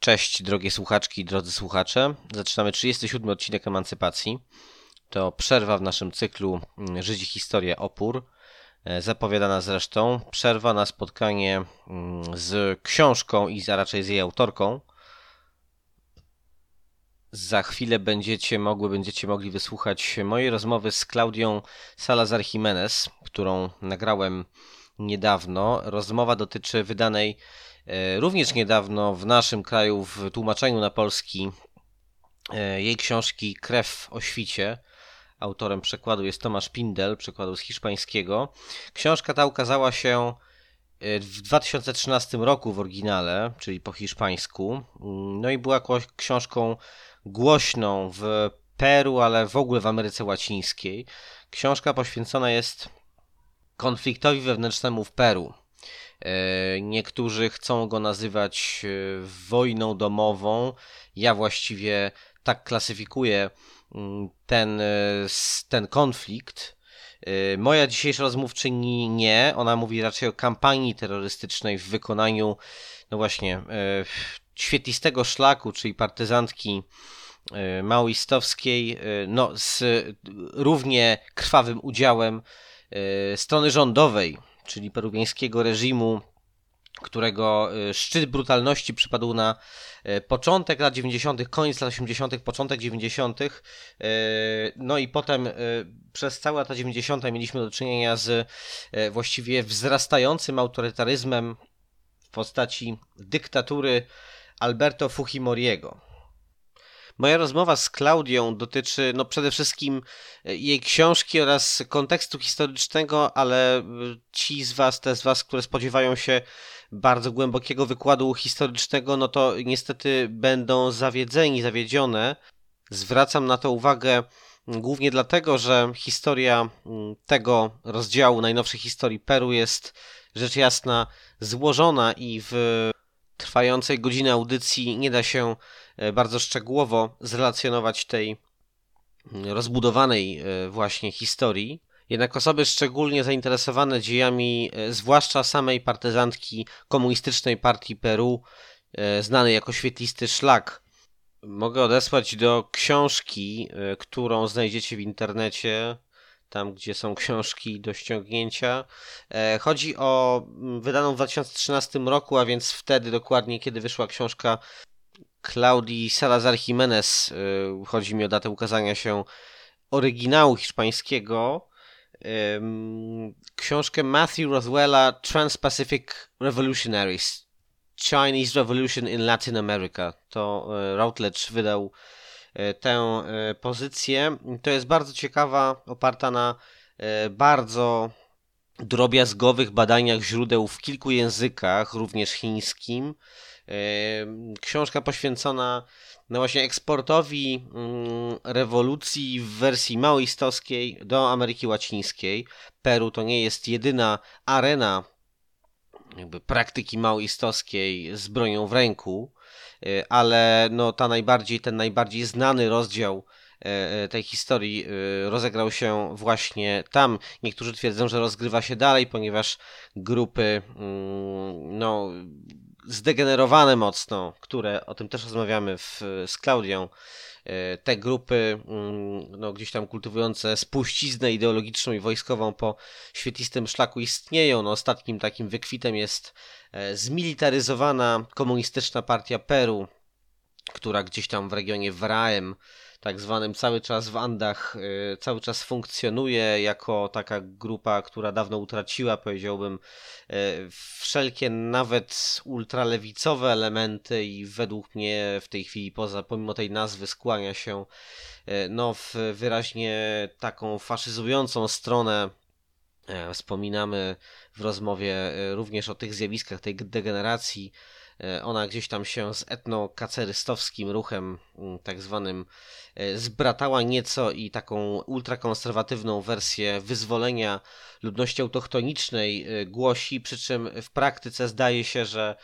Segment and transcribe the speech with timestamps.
[0.00, 2.14] Cześć drogie słuchaczki, drodzy słuchacze.
[2.34, 4.38] Zaczynamy 37 odcinek Emancypacji.
[5.08, 8.26] To przerwa w naszym cyklu mm, Żydzi Historia Opór.
[8.84, 14.80] E, Zapowiadana zresztą przerwa na spotkanie mm, z książką i za raczej z jej autorką.
[17.32, 21.62] Za chwilę będziecie mogły, będziecie mogli wysłuchać mojej rozmowy z Klaudią
[21.96, 24.44] Salazar Jimenez, którą nagrałem
[24.98, 25.80] niedawno.
[25.84, 27.36] Rozmowa dotyczy wydanej
[28.18, 31.50] również niedawno w naszym kraju w tłumaczeniu na polski
[32.52, 34.78] e, jej książki Krew o świcie.
[35.40, 38.52] Autorem przekładu jest Tomasz Pindel, przekładu z hiszpańskiego.
[38.92, 40.34] Książka ta ukazała się
[41.00, 44.82] e, w 2013 roku w oryginale, czyli po hiszpańsku.
[45.40, 45.80] No i była
[46.16, 46.76] książką
[47.26, 51.06] głośną w Peru, ale w ogóle w Ameryce Łacińskiej.
[51.50, 52.88] Książka poświęcona jest
[53.76, 55.54] konfliktowi wewnętrznemu w Peru.
[56.20, 58.88] E, Niektórzy chcą go nazywać e,
[59.48, 60.72] wojną domową.
[61.16, 62.10] Ja właściwie
[62.42, 63.50] tak klasyfikuję
[63.94, 64.84] mm, ten, e,
[65.68, 66.80] ten konflikt.
[67.58, 69.52] Moja dzisiejsza rozmówczyni nie.
[69.56, 72.56] Ona mówi raczej o kampanii terrorystycznej w wykonaniu,
[73.10, 73.62] no właśnie,
[74.54, 76.82] świetlistego szlaku, czyli partyzantki
[77.82, 79.82] maoistowskiej, no z
[80.52, 82.42] równie krwawym udziałem
[83.36, 84.38] strony rządowej,
[84.70, 86.20] czyli peruwiańskiego reżimu,
[87.02, 89.56] którego e, szczyt brutalności przypadł na
[90.04, 93.48] e, początek lat 90., koniec lat 80., początek 90., e,
[94.76, 95.48] no i potem
[96.12, 97.24] przez całe lata 90.
[97.24, 98.48] mieliśmy do czynienia z
[99.10, 101.56] właściwie wzrastającym autorytaryzmem
[102.20, 104.06] w postaci dyktatury
[104.60, 106.09] Alberto Fujimoriego.
[107.20, 110.02] Moja rozmowa z Klaudią dotyczy no przede wszystkim
[110.44, 113.82] e, jej książki oraz kontekstu historycznego, ale e,
[114.32, 116.40] ci z was, te z was, które spodziewają się
[116.92, 122.36] bardzo głębokiego wykładu historycznego, no to niestety będą zawiedzeni, zawiedzione.
[122.90, 124.22] Zwracam na to uwagę
[124.68, 126.70] głównie dlatego, że historia
[127.26, 129.94] tego rozdziału najnowszej historii Peru jest
[130.34, 131.06] rzecz jasna
[131.40, 132.52] złożona i w
[133.36, 135.56] trwającej godziny audycji nie da się
[136.12, 138.36] bardzo szczegółowo zrelacjonować tej
[139.32, 141.82] mm, rozbudowanej e, właśnie historii.
[142.08, 148.42] Jednak osoby szczególnie zainteresowane dziejami, e, zwłaszcza samej partyzantki komunistycznej partii Peru,
[148.92, 150.82] e, znanej jako Świetlisty Szlak,
[151.42, 155.96] mogę odesłać do książki, e, którą znajdziecie w internecie,
[156.48, 158.84] tam gdzie są książki do ściągnięcia.
[159.30, 164.58] E, Chodzi o mm, wydaną w 2013 roku, a więc wtedy dokładnie, kiedy wyszła książka
[165.42, 167.32] Claudii Salazar Jimenez.
[167.32, 169.24] E, Chodzi mi o datę ukazania się
[169.90, 171.66] oryginału hiszpańskiego.
[173.56, 176.02] Książkę Matthew Roswella Trans-Pacific
[176.40, 177.46] Revolutionaries
[177.96, 180.12] Chinese Revolution in Latin America.
[180.28, 181.92] To e, Routledge wydał
[182.54, 183.22] e, tę
[183.60, 184.36] pozycję.
[184.62, 186.54] To jest bardzo ciekawa, oparta na
[187.30, 188.10] bardzo
[188.78, 193.14] drobiazgowych badaniach źródeł w kilku językach, również chińskim.
[193.70, 193.74] E,
[194.60, 195.84] Książka poświęcona
[196.30, 202.46] no właśnie eksportowi mm, rewolucji w wersji maoistowskiej do Ameryki Łacińskiej.
[202.82, 205.04] Peru to nie jest jedyna arena
[206.16, 209.32] jakby praktyki maoistowskiej z bronią w ręku,
[209.86, 213.24] y, ale no ta najbardziej, ten najbardziej znany rozdział
[213.64, 214.86] e, e, tej historii
[215.24, 217.18] rozegrał się właśnie tam.
[217.42, 219.58] Niektórzy twierdzą, że rozgrywa się dalej, ponieważ
[219.96, 222.10] grupy mm, no,
[222.86, 226.88] zdegenerowane mocno, które o tym też rozmawiamy w, z Klaudią,
[227.44, 232.76] e, te grupy mm, no, gdzieś tam kultywujące spuściznę ideologiczną i wojskową po
[233.14, 234.62] świetlistym szlaku istnieją.
[234.62, 236.34] No, ostatnim takim wykwitem jest
[236.72, 239.88] e, zmilitaryzowana komunistyczna partia Peru,
[240.72, 242.54] która gdzieś tam w regionie Wraem,
[243.00, 244.76] tak zwanym cały czas w Andach,
[245.12, 249.78] e, cały czas funkcjonuje jako taka grupa, która dawno utraciła, powiedziałbym,
[250.28, 250.34] e,
[250.98, 257.54] wszelkie nawet ultralewicowe elementy i według mnie w tej chwili poza, pomimo tej nazwy skłania
[257.54, 257.86] się
[258.46, 262.30] e, no, w wyraźnie taką faszyzującą stronę
[263.34, 264.16] Wspominamy
[264.52, 265.14] w rozmowie
[265.54, 267.72] również o tych zjawiskach tej degeneracji
[268.42, 272.46] ona gdzieś tam się z etnokacerystowskim ruchem, mm, tak zwanym,
[272.94, 277.60] e, zbratała nieco i taką ultrakonserwatywną wersję wyzwolenia
[278.02, 282.36] ludności autochtonicznej e, głosi, przy czym w praktyce zdaje się, że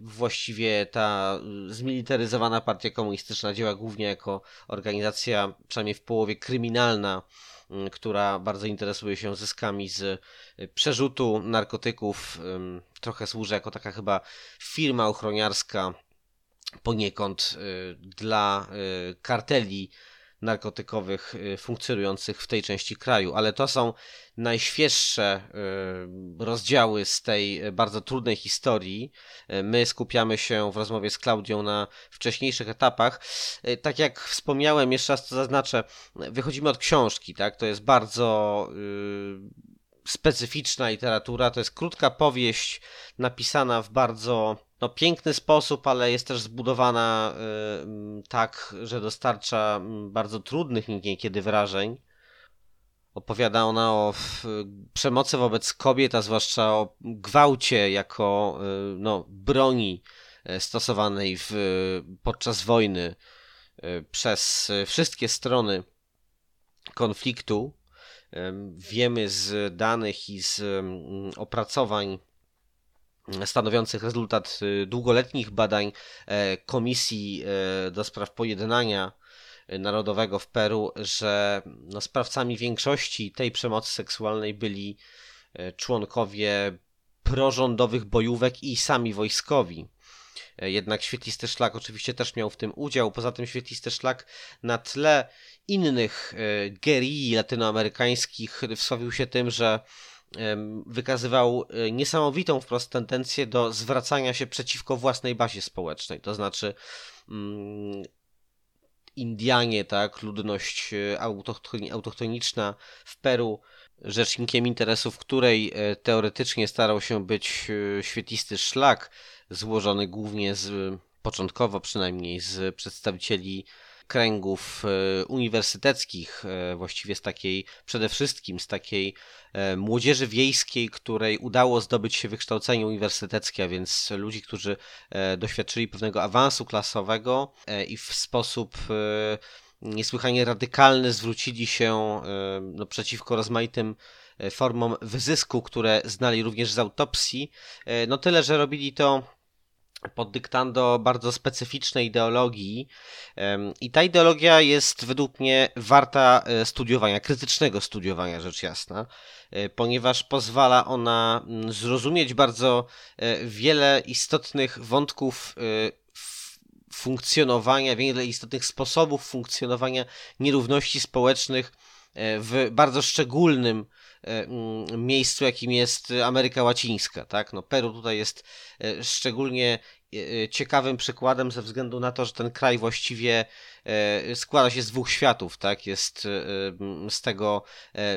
[0.00, 1.38] właściwie ta
[1.68, 7.22] zmilitaryzowana partia komunistyczna działa głównie jako organizacja, przynajmniej w połowie kryminalna,
[7.92, 12.38] która bardzo interesuje się zyskami z y, przerzutu narkotyków.
[13.00, 14.20] Trochę służy jako taka chyba
[14.58, 15.94] firma ochroniarska
[16.82, 18.66] poniekąd y, dla
[19.10, 19.90] y, karteli
[20.42, 23.92] narkotykowych y, funkcjonujących w tej części kraju, ale to są
[24.36, 25.42] najświeższe
[26.40, 29.12] y, rozdziały z tej bardzo trudnej historii.
[29.52, 33.20] Y, my skupiamy się w rozmowie z Klaudią na wcześniejszych etapach.
[33.82, 35.84] Tak jak wspomniałem, jeszcze raz to zaznaczę,
[36.14, 37.56] wychodzimy od książki, tak?
[37.56, 38.68] To jest bardzo
[40.08, 42.80] specyficzna literatura, to jest krótka powieść
[43.18, 47.34] napisana w bardzo no, piękny sposób, ale jest też zbudowana
[48.20, 52.00] y, tak, że dostarcza bardzo trudnych niekiedy wrażeń.
[53.14, 54.14] Opowiada ona o
[54.92, 60.02] przemocy wobec kobiet, a zwłaszcza o gwałcie jako y, no, broni
[60.44, 61.52] e, stosowanej w,
[62.22, 63.14] podczas wojny
[63.84, 65.82] y, przez wszystkie strony
[66.94, 67.80] konfliktu.
[68.76, 70.62] Wiemy z danych i z
[71.36, 72.18] opracowań
[73.44, 75.92] stanowiących rezultat y, długoletnich badań
[76.26, 77.44] e, Komisji
[77.86, 79.12] e, do Spraw Pojednania
[79.78, 84.96] Narodowego w Peru, że no, sprawcami większości tej przemocy seksualnej byli
[85.54, 86.78] e, członkowie
[87.22, 89.88] prorządowych bojówek i sami wojskowi.
[90.58, 93.12] Jednak świetlisty szlak oczywiście też miał w tym udział.
[93.12, 94.26] Poza tym świetlisty szlak
[94.62, 95.28] na tle
[95.68, 96.34] innych
[96.82, 99.80] gerii latynoamerykańskich wsławił się tym, że
[100.86, 106.20] wykazywał e, niesamowitą wprost tendencję do zwracania się przeciwko własnej bazie społecznej.
[106.20, 106.74] To znaczy,
[107.28, 108.02] mm,
[109.16, 111.20] Indianie, tak, ludność e,
[111.90, 112.74] autochtoniczna
[113.04, 113.60] w Peru,
[114.02, 119.10] rzecznikiem interesów której e, teoretycznie starał się być świetlisty szlak,
[119.50, 123.64] złożony głównie z, początkowo przynajmniej, z przedstawicieli
[124.10, 129.14] kręgów e, uniwersyteckich, e, właściwie z takiej, przede wszystkim z takiej
[129.52, 134.76] e, młodzieży wiejskiej, której udało zdobyć się wykształcenie uniwersyteckie, a więc ludzi, którzy
[135.38, 137.52] doświadczyli pewnego awansu klasowego
[137.88, 138.78] i w sposób
[139.82, 142.20] niesłychanie radykalny zwrócili się
[142.62, 143.96] no, przeciwko rozmaitym
[144.50, 147.50] formom wyzysku, które znali również z autopsji.
[148.08, 149.22] No tyle, że robili to
[150.14, 152.88] pod dyktando bardzo specyficznej ideologii.
[153.80, 159.06] I ta ideologia jest według mnie warta e, studiowania, krytycznego studiowania rzecz jasna,
[159.50, 162.86] e, ponieważ pozwala ona mm, zrozumieć bardzo
[163.16, 165.54] e, wiele istotnych wątków
[166.92, 170.04] funkcjonowania, wiele istotnych sposobów funkcjonowania
[170.40, 171.72] nierówności społecznych
[172.14, 173.86] w bardzo szczególnym
[174.96, 177.24] miejscu, jakim jest Ameryka Łacińska.
[177.24, 177.52] Tak?
[177.52, 178.44] No, Peru tutaj jest
[178.84, 179.78] e, szczególnie
[180.14, 183.44] e, ciekawym przykładem ze względu na to, że ten kraj właściwie
[184.34, 185.86] składa się z dwóch światów, tak?
[185.86, 186.28] Jest
[187.08, 187.62] z tego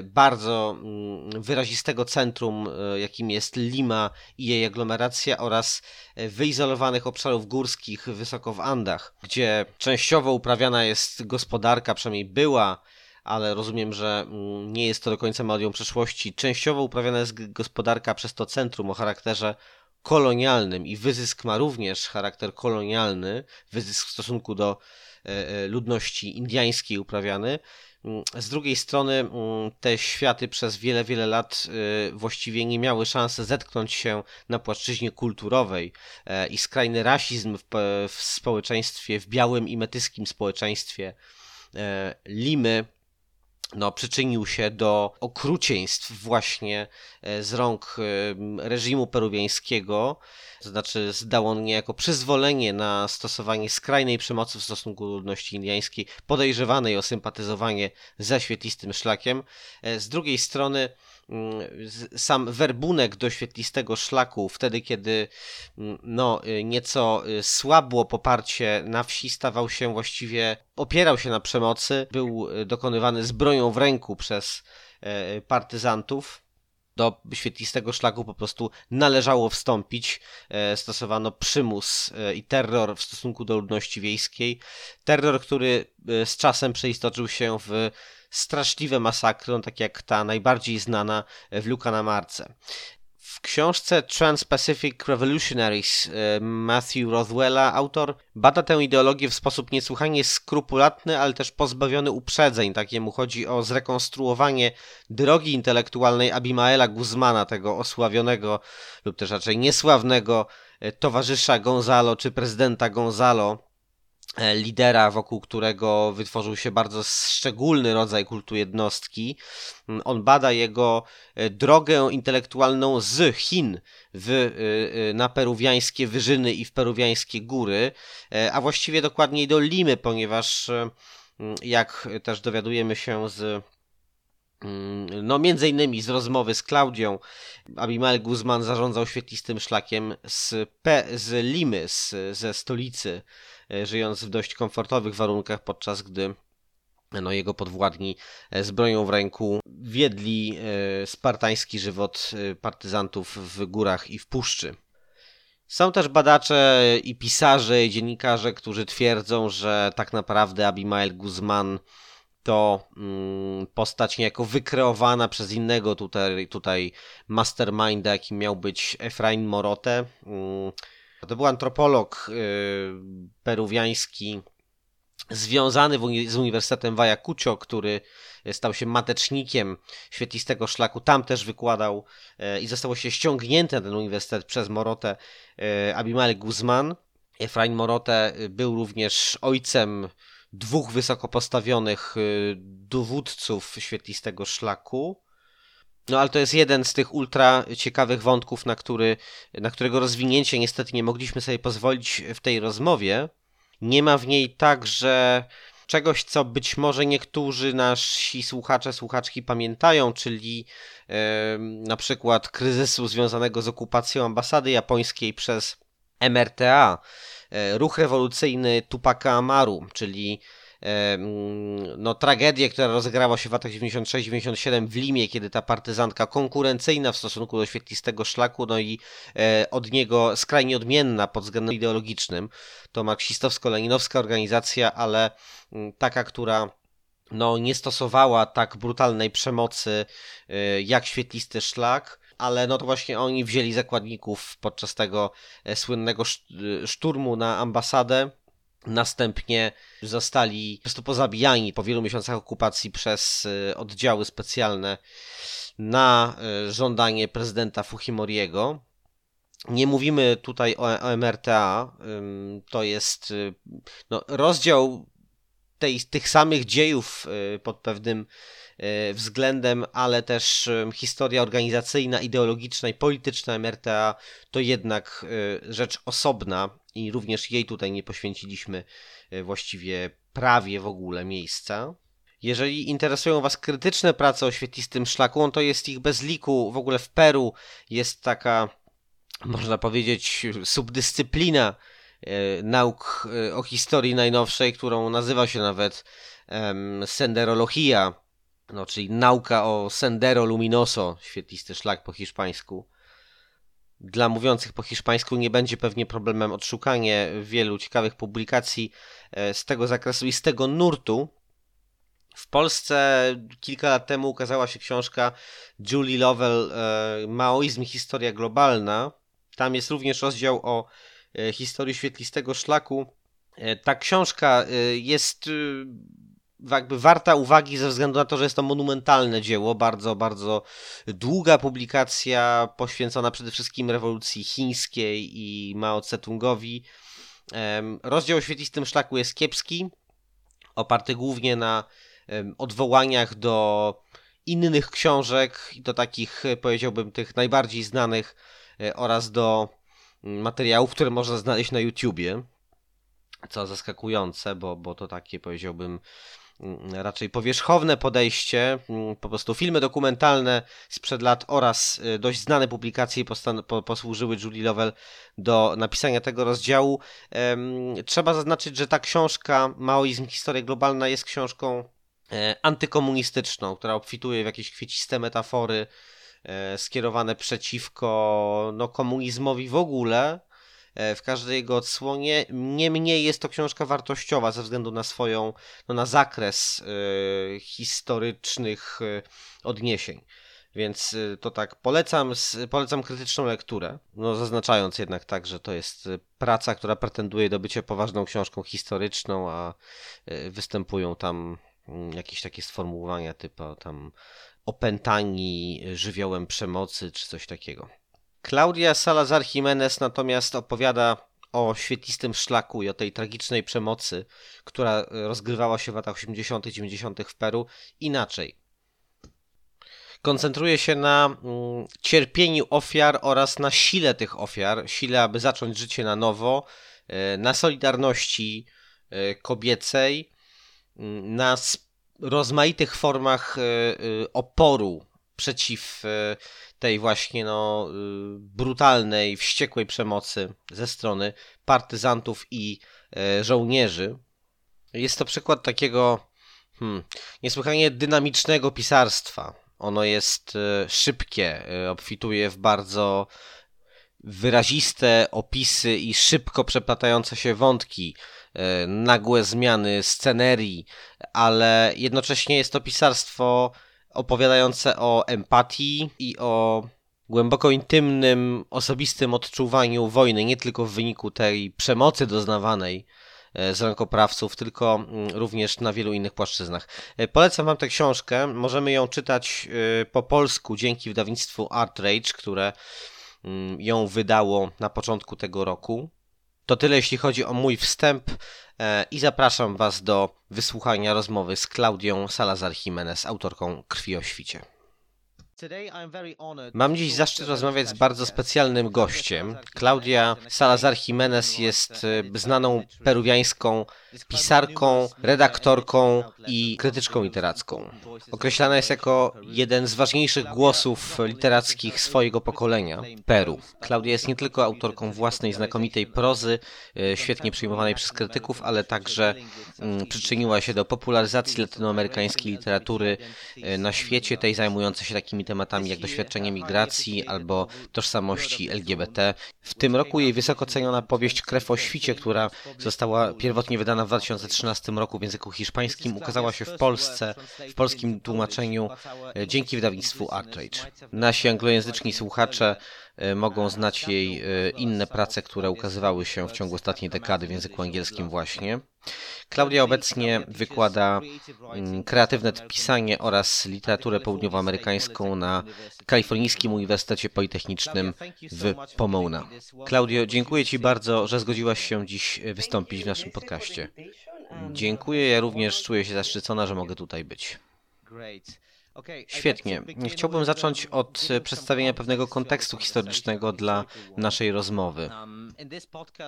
[0.03, 5.81] bardzo mm, wyrazistego centrum, jakim jest Lima i jej aglomeracja oraz
[6.15, 12.81] wyizolowanych obszarów górskich wysoko w Andach, gdzie częściowo uprawiana jest gospodarka, przynajmniej była
[13.24, 16.34] ale rozumiem, że mm, nie jest to do końca melodią przeszłości.
[16.34, 19.56] Częściowo uprawiana jest gospodarka przez to centrum o charakterze
[20.03, 24.77] kolonialnym i wyzysk ma również charakter kolonialny, wyzysk w stosunku do
[25.25, 27.60] e, e, ludności indyjskiej uprawiany.
[28.06, 29.32] Mm, z drugiej strony mm,
[29.80, 35.12] te światy przez wiele, wiele lat e, właściwie nie miały szansy zetknąć się na płaszczyźnie
[35.12, 35.94] kulturowej
[36.50, 37.63] i skrajny rasizm w,
[38.10, 41.13] w społeczeństwie, w białym i metyskim społeczeństwie
[42.25, 42.86] Limy
[43.75, 46.88] no, przyczynił się do okrucieństw właśnie
[47.22, 50.20] e, z rąk e, reżimu peruwiańskiego,
[50.62, 56.06] to znaczy zdał on niejako przyzwolenie na stosowanie skrajnej przemocy w stosunku do ludności indiańskiej,
[56.27, 59.44] podejrzewanej o sympatyzowanie ze świetlistym szlakiem.
[59.82, 60.89] E, z drugiej strony
[62.18, 65.27] sam werbunek do świetlistego szlaku, wtedy kiedy
[65.77, 71.39] mm, no, y, nieco y, słabło poparcie na wsi stawał się właściwie, opierał się na
[71.39, 74.63] przemocy, był y, dokonywany z bronią w ręku przez
[75.01, 76.44] e, partyzantów
[76.96, 80.22] do świetlistego szlaku po prostu należało wstąpić.
[80.50, 84.60] E, stosowano przymus e, i terror w stosunku do ludności wiejskiej.
[85.03, 85.86] Terror, który
[86.25, 87.92] z czasem przeistoczył się w
[88.34, 92.54] straszliwe masakry, no, tak jak ta najbardziej znana w Luka na Marce.
[93.18, 101.20] W książce Trans-Pacific Revolutionaries e, Matthew Rothwella autor bada tę ideologię w sposób niesłychanie skrupulatny,
[101.20, 102.74] ale też pozbawiony uprzedzeń.
[102.74, 104.72] Takiemu chodzi o zrekonstruowanie
[105.10, 108.60] drogi intelektualnej Abimaela Guzmana, tego osławionego
[109.06, 110.48] lub też raczej niesławnego
[110.80, 113.62] e, towarzysza Gonzalo czy prezydenta Gonzalo, E,
[114.53, 119.38] lidera, wokół którego wytworzył się bardzo szczególny rodzaj kultu jednostki.
[119.89, 121.03] Mm, on bada jego
[121.36, 123.82] e, drogę intelektualną z Chin
[124.13, 127.92] w, e, na peruwiańskie wyżyny i w peruwiańskie góry,
[128.51, 130.72] a właściwie dokładniej do Limy, ponieważ
[131.62, 133.63] jak też dowiadujemy się z
[134.62, 137.20] mm, no, między innymi z rozmowy z Klaudią,
[137.75, 143.52] Abimael Guzman zarządzał świetlistym szlakiem z, P, z Limy, z, ze stolicy E,
[143.84, 146.36] żyjąc w dość komfortowych warunkach, podczas gdy
[147.22, 148.17] no, jego podwładni
[148.51, 154.75] e, z bronią w ręku wiedli e, spartański żywot partyzantów w górach i w puszczy.
[155.67, 161.79] Są też badacze i pisarze, i dziennikarze, którzy twierdzą, że tak naprawdę Abimael Guzman
[162.43, 166.91] to mm, postać niejako wykreowana przez innego tutaj, tutaj
[167.27, 170.05] masterminda, jakim miał być Efrain Morote.
[171.27, 172.34] To był antropolog y,
[173.44, 174.42] peruwiański
[175.30, 178.01] związany z Uniwersytetem w Ayacucho, który
[178.51, 179.77] stał się matecznikiem
[180.12, 181.01] świetlistego szlaku.
[181.01, 182.06] Tam też wykładał
[182.58, 185.15] y, i zostało się ściągnięty na ten uniwersytet przez Morotę
[185.89, 186.96] y, Abimael Guzman.
[187.39, 190.10] Efrain Morote był również ojcem
[190.53, 192.15] dwóch wysoko postawionych
[192.58, 195.23] dowódców świetlistego szlaku.
[196.10, 199.17] No ale to jest jeden z tych ultra ciekawych wątków, na, który,
[199.53, 203.29] na którego rozwinięcie niestety nie mogliśmy sobie pozwolić w tej rozmowie.
[203.81, 205.43] Nie ma w niej także
[205.88, 210.65] czegoś, co być może niektórzy nasi słuchacze, słuchaczki pamiętają, czyli
[211.10, 215.77] e, na przykład kryzysu związanego z okupacją ambasady japońskiej przez
[216.19, 216.98] MRTA,
[217.51, 220.41] e, ruch rewolucyjny Tupaka Amaru, czyli
[221.98, 227.18] no, tragedię, która rozegrała się w latach 96-97 w Limie, kiedy ta partyzantka konkurencyjna w
[227.18, 229.00] stosunku do świetlistego szlaku, no i
[229.36, 232.50] e, od niego skrajnie odmienna pod względem ideologicznym,
[232.92, 235.32] to marksistowsko-leninowska organizacja, ale
[235.72, 236.70] mm, taka, która
[237.32, 240.06] no, nie stosowała tak brutalnej przemocy
[240.50, 245.32] e, jak świetlisty szlak, ale no to właśnie oni wzięli zakładników podczas tego
[245.63, 246.24] e, słynnego
[246.86, 248.30] szturmu na ambasadę
[248.86, 249.72] Następnie
[250.02, 254.98] zostali po prostu pozabijani po wielu miesiącach okupacji przez e, oddziały specjalne
[255.78, 258.80] na e, żądanie prezydenta Fujimoriego.
[259.70, 261.98] Nie mówimy tutaj o, o MRTA,
[262.70, 263.54] to jest e,
[264.10, 265.06] no, rozdział
[265.80, 267.28] tej, tych samych dziejów
[267.63, 268.25] pod pewnym
[269.13, 274.16] względem, ale też historia organizacyjna, ideologiczna i polityczna MRTA
[274.52, 275.25] to jednak
[275.70, 278.84] rzecz osobna i również jej tutaj nie poświęciliśmy
[279.32, 281.96] e, właściwie prawie w ogóle miejsca.
[282.42, 286.72] Jeżeli interesują Was krytyczne prace o świetlistym szlaku, to jest ich bez liku.
[286.72, 287.54] W ogóle w Peru
[287.90, 288.70] jest taka,
[289.46, 291.75] można powiedzieć, subdyscyplina
[292.22, 296.04] e, nauk e, o historii najnowszej, którą nazywa się nawet
[297.06, 298.13] senderologia,
[298.70, 302.88] no, czyli nauka o sendero luminoso, świetlisty szlak po hiszpańsku
[304.03, 308.91] dla mówiących po hiszpańsku nie będzie pewnie problemem odszukanie wielu ciekawych publikacji
[309.32, 311.29] e, z tego zakresu i z tego nurtu.
[312.36, 313.25] W Polsce
[313.60, 315.32] kilka lat temu ukazała się książka
[315.91, 319.12] Julie Lovell e, Maoizm i historia globalna.
[319.55, 320.86] Tam jest również rozdział o
[321.36, 323.05] e, historii świetlistego szlaku.
[323.84, 325.50] Ta książka jest
[326.70, 330.63] jakby warta uwagi ze względu na to, że jest to monumentalne dzieło, bardzo, bardzo
[331.08, 336.82] długa publikacja poświęcona przede wszystkim rewolucji chińskiej i Mao Tse-tungowi.
[338.03, 339.89] Rozdział o świetlistym szlaku jest kiepski,
[340.75, 341.84] oparty głównie na
[342.58, 343.96] odwołaniach do
[344.46, 348.36] innych książek do takich, powiedziałbym, tych najbardziej znanych
[348.82, 349.70] e, oraz do
[350.24, 352.43] mm, materiałów, które można znaleźć na YouTubie.
[353.50, 356.00] Co zaskakujące, bo, bo to takie, powiedziałbym,
[356.91, 363.24] raczej powierzchowne podejście, mm, po prostu filmy dokumentalne sprzed lat oraz y, dość znane publikacje
[363.86, 364.93] posłużyły Julie Lovell
[365.38, 367.00] do napisania tego rozdziału.
[368.05, 371.83] Trzeba zaznaczyć, że ta książka Maoizm Historia Globalna jest książką
[372.31, 375.88] e, antykomunistyczną, która obfituje w jakieś kwieciste metafory
[376.43, 380.39] e, skierowane przeciwko no, komunizmowi w ogóle,
[380.95, 382.45] w każdej jego odsłonie.
[382.50, 385.53] Niemniej jest to książka wartościowa ze względu na swoją,
[385.88, 389.21] no na zakres y, historycznych y,
[389.63, 390.21] odniesień.
[390.75, 392.33] Więc to tak, polecam,
[392.69, 397.83] polecam krytyczną lekturę, no zaznaczając jednak tak, że to jest praca, która pretenduje do bycia
[397.83, 399.73] poważną książką historyczną, a
[400.50, 401.57] występują tam
[401.88, 404.12] mm, jakieś takie sformułowania typu tam
[404.65, 408.02] opętani żywiołem przemocy czy coś takiego.
[408.50, 411.17] Claudia Salazar Jimenez natomiast opowiada
[411.51, 414.25] o świetlistym szlaku i o tej tragicznej przemocy,
[414.63, 417.23] która rozgrywała się w latach 80., 90.
[417.27, 417.65] w Peru
[418.00, 418.63] inaczej
[420.23, 426.03] koncentruje się na mm, cierpieniu ofiar oraz na sile tych ofiar, sile, aby zacząć życie
[426.03, 426.65] na nowo,
[427.07, 428.65] e, na solidarności
[429.09, 430.31] e, kobiecej,
[430.97, 431.55] mm, na
[432.19, 433.63] rozmaitych formach e,
[434.33, 435.05] oporu
[435.36, 436.04] przeciw
[436.80, 437.90] tej właśnie no,
[438.40, 441.34] brutalnej, wściekłej przemocy ze strony
[441.66, 442.80] partyzantów i
[443.42, 444.18] żołnierzy.
[444.94, 446.28] Jest to przykład takiego
[446.80, 447.04] hmm,
[447.44, 449.54] niesłychanie dynamicznego pisarstwa.
[449.80, 450.54] Ono jest
[450.88, 453.28] szybkie, obfituje w bardzo
[454.24, 458.16] wyraziste opisy i szybko przeplatające się wątki,
[458.88, 460.86] nagłe zmiany scenerii,
[461.34, 463.72] ale jednocześnie jest to pisarstwo
[464.13, 466.84] opowiadające o empatii i o
[467.29, 473.05] głęboko intymnym, osobistym odczuwaniu wojny, nie tylko w wyniku tej przemocy doznawanej
[473.53, 476.88] E, z rękoprawców, tylko mm, również na wielu innych płaszczyznach.
[477.17, 478.48] E, polecam Wam tę książkę.
[478.48, 479.67] Możemy ją czytać
[480.01, 482.74] e, po polsku dzięki wydawnictwu Artrage, które
[483.43, 486.10] mm, ją wydało na początku tego roku.
[486.65, 488.32] To tyle, jeśli chodzi o mój wstęp
[489.12, 494.73] i zapraszam Was do wysłuchania rozmowy z Klaudią Salazar Jimenez, autorką Krwi o Świcie.
[496.74, 499.57] Mam dziś zaszczyt rozmawiać z bardzo specjalnym gościem.
[499.79, 502.05] Claudia Salazar Jimenez jest
[502.36, 503.86] e, znaną peruwiańską
[504.27, 507.89] pisarką, redaktorką i krytyczką literacką.
[508.31, 513.60] Określana jest jako jeden z ważniejszych głosów literackich swojego pokolenia, Peru.
[513.79, 516.60] Klaudia jest nie tylko autorką własnej znakomitej prozy,
[516.98, 519.36] e, świetnie przyjmowanej przez krytyków, ale także
[519.79, 523.17] mm, przyczyniła się do popularyzacji latynoamerykańskiej literatury
[523.63, 529.34] e, na świecie, tej zajmującej się takimi tematami jak doświadczenie migracji albo tożsamości LGBT.
[529.62, 534.08] W tym roku jej wysoko ceniona powieść Krew o świcie, która została pierwotnie wydana w
[534.08, 537.36] 2013 roku w języku hiszpańskim, ukazała się w Polsce
[537.69, 538.89] w polskim tłumaczeniu
[539.47, 540.79] dzięki wydawnictwu Artrage.
[541.12, 542.75] Nasi anglojęzyczni słuchacze
[543.36, 547.82] mogą znać jej e, inne prace, które ukazywały się w ciągu ostatniej dekady w języku
[547.82, 548.80] angielskim właśnie.
[549.49, 551.21] Klaudia obecnie wykłada
[551.73, 555.63] mm, kreatywne pisanie oraz literaturę południowoamerykańską na
[556.06, 558.13] Kalifornijskim Uniwersytecie Politechnicznym
[558.52, 559.49] w Pomona.
[559.86, 563.89] Klaudio, dziękuję Ci bardzo, że zgodziłaś się dziś wystąpić w naszym podcaście.
[564.71, 567.60] Dziękuję, ja również czuję się zaszczycona, że mogę tutaj być.
[569.27, 569.82] Świetnie.
[570.10, 573.86] Chciałbym zacząć od przedstawienia pewnego kontekstu historycznego dla
[574.17, 575.10] naszej rozmowy.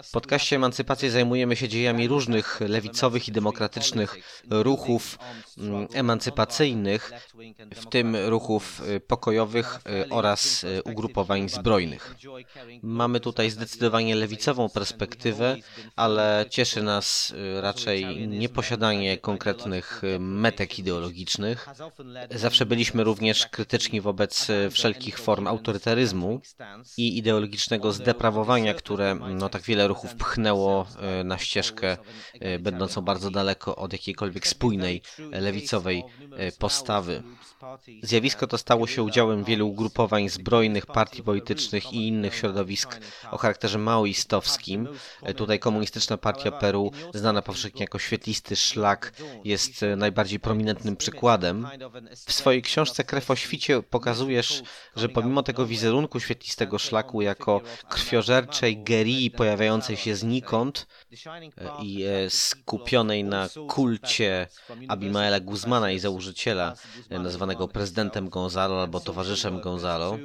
[0.03, 4.17] W podcaście Emancypacji zajmujemy się dziejami różnych lewicowych i demokratycznych
[4.49, 5.19] ruchów
[5.57, 7.11] mm, emancypacyjnych,
[7.75, 12.15] w tym ruchów y, pokojowych y, oraz y, ugrupowań zbrojnych.
[12.81, 15.55] Mamy tutaj zdecydowanie lewicową perspektywę,
[15.95, 21.67] ale cieszy nas raczej nieposiadanie konkretnych metek ideologicznych.
[22.31, 26.41] Zawsze byliśmy również krytyczni wobec wszelkich form autorytaryzmu
[26.97, 31.97] i ideologicznego zdeprawowania, które no, tak wiele ruchów pchnęło e, na ścieżkę
[32.33, 35.01] e, będącą bardzo daleko od jakiejkolwiek spójnej
[35.31, 36.03] lewicowej
[36.59, 37.23] postawy.
[38.03, 42.99] Zjawisko to stało się udziałem wielu ugrupowań zbrojnych, partii politycznych i innych środowisk
[43.31, 44.87] o charakterze maoistowskim.
[45.35, 51.67] Tutaj Komunistyczna Partia Peru, znana powszechnie jako świetlisty szlak, jest najbardziej prominentnym przykładem.
[52.25, 54.63] W swojej książce Krew o świcie pokazujesz,
[54.95, 58.77] że pomimo tego wizerunku świetlistego szlaku jako krwiożerczej
[59.35, 64.47] pojawiającej się znikąd e, i e, skupionej na kulcie
[64.87, 66.73] Abimaela Guzmana i założyciela,
[67.09, 70.17] e, nazywanego prezydentem Gonzalo albo towarzyszem Gonzalo,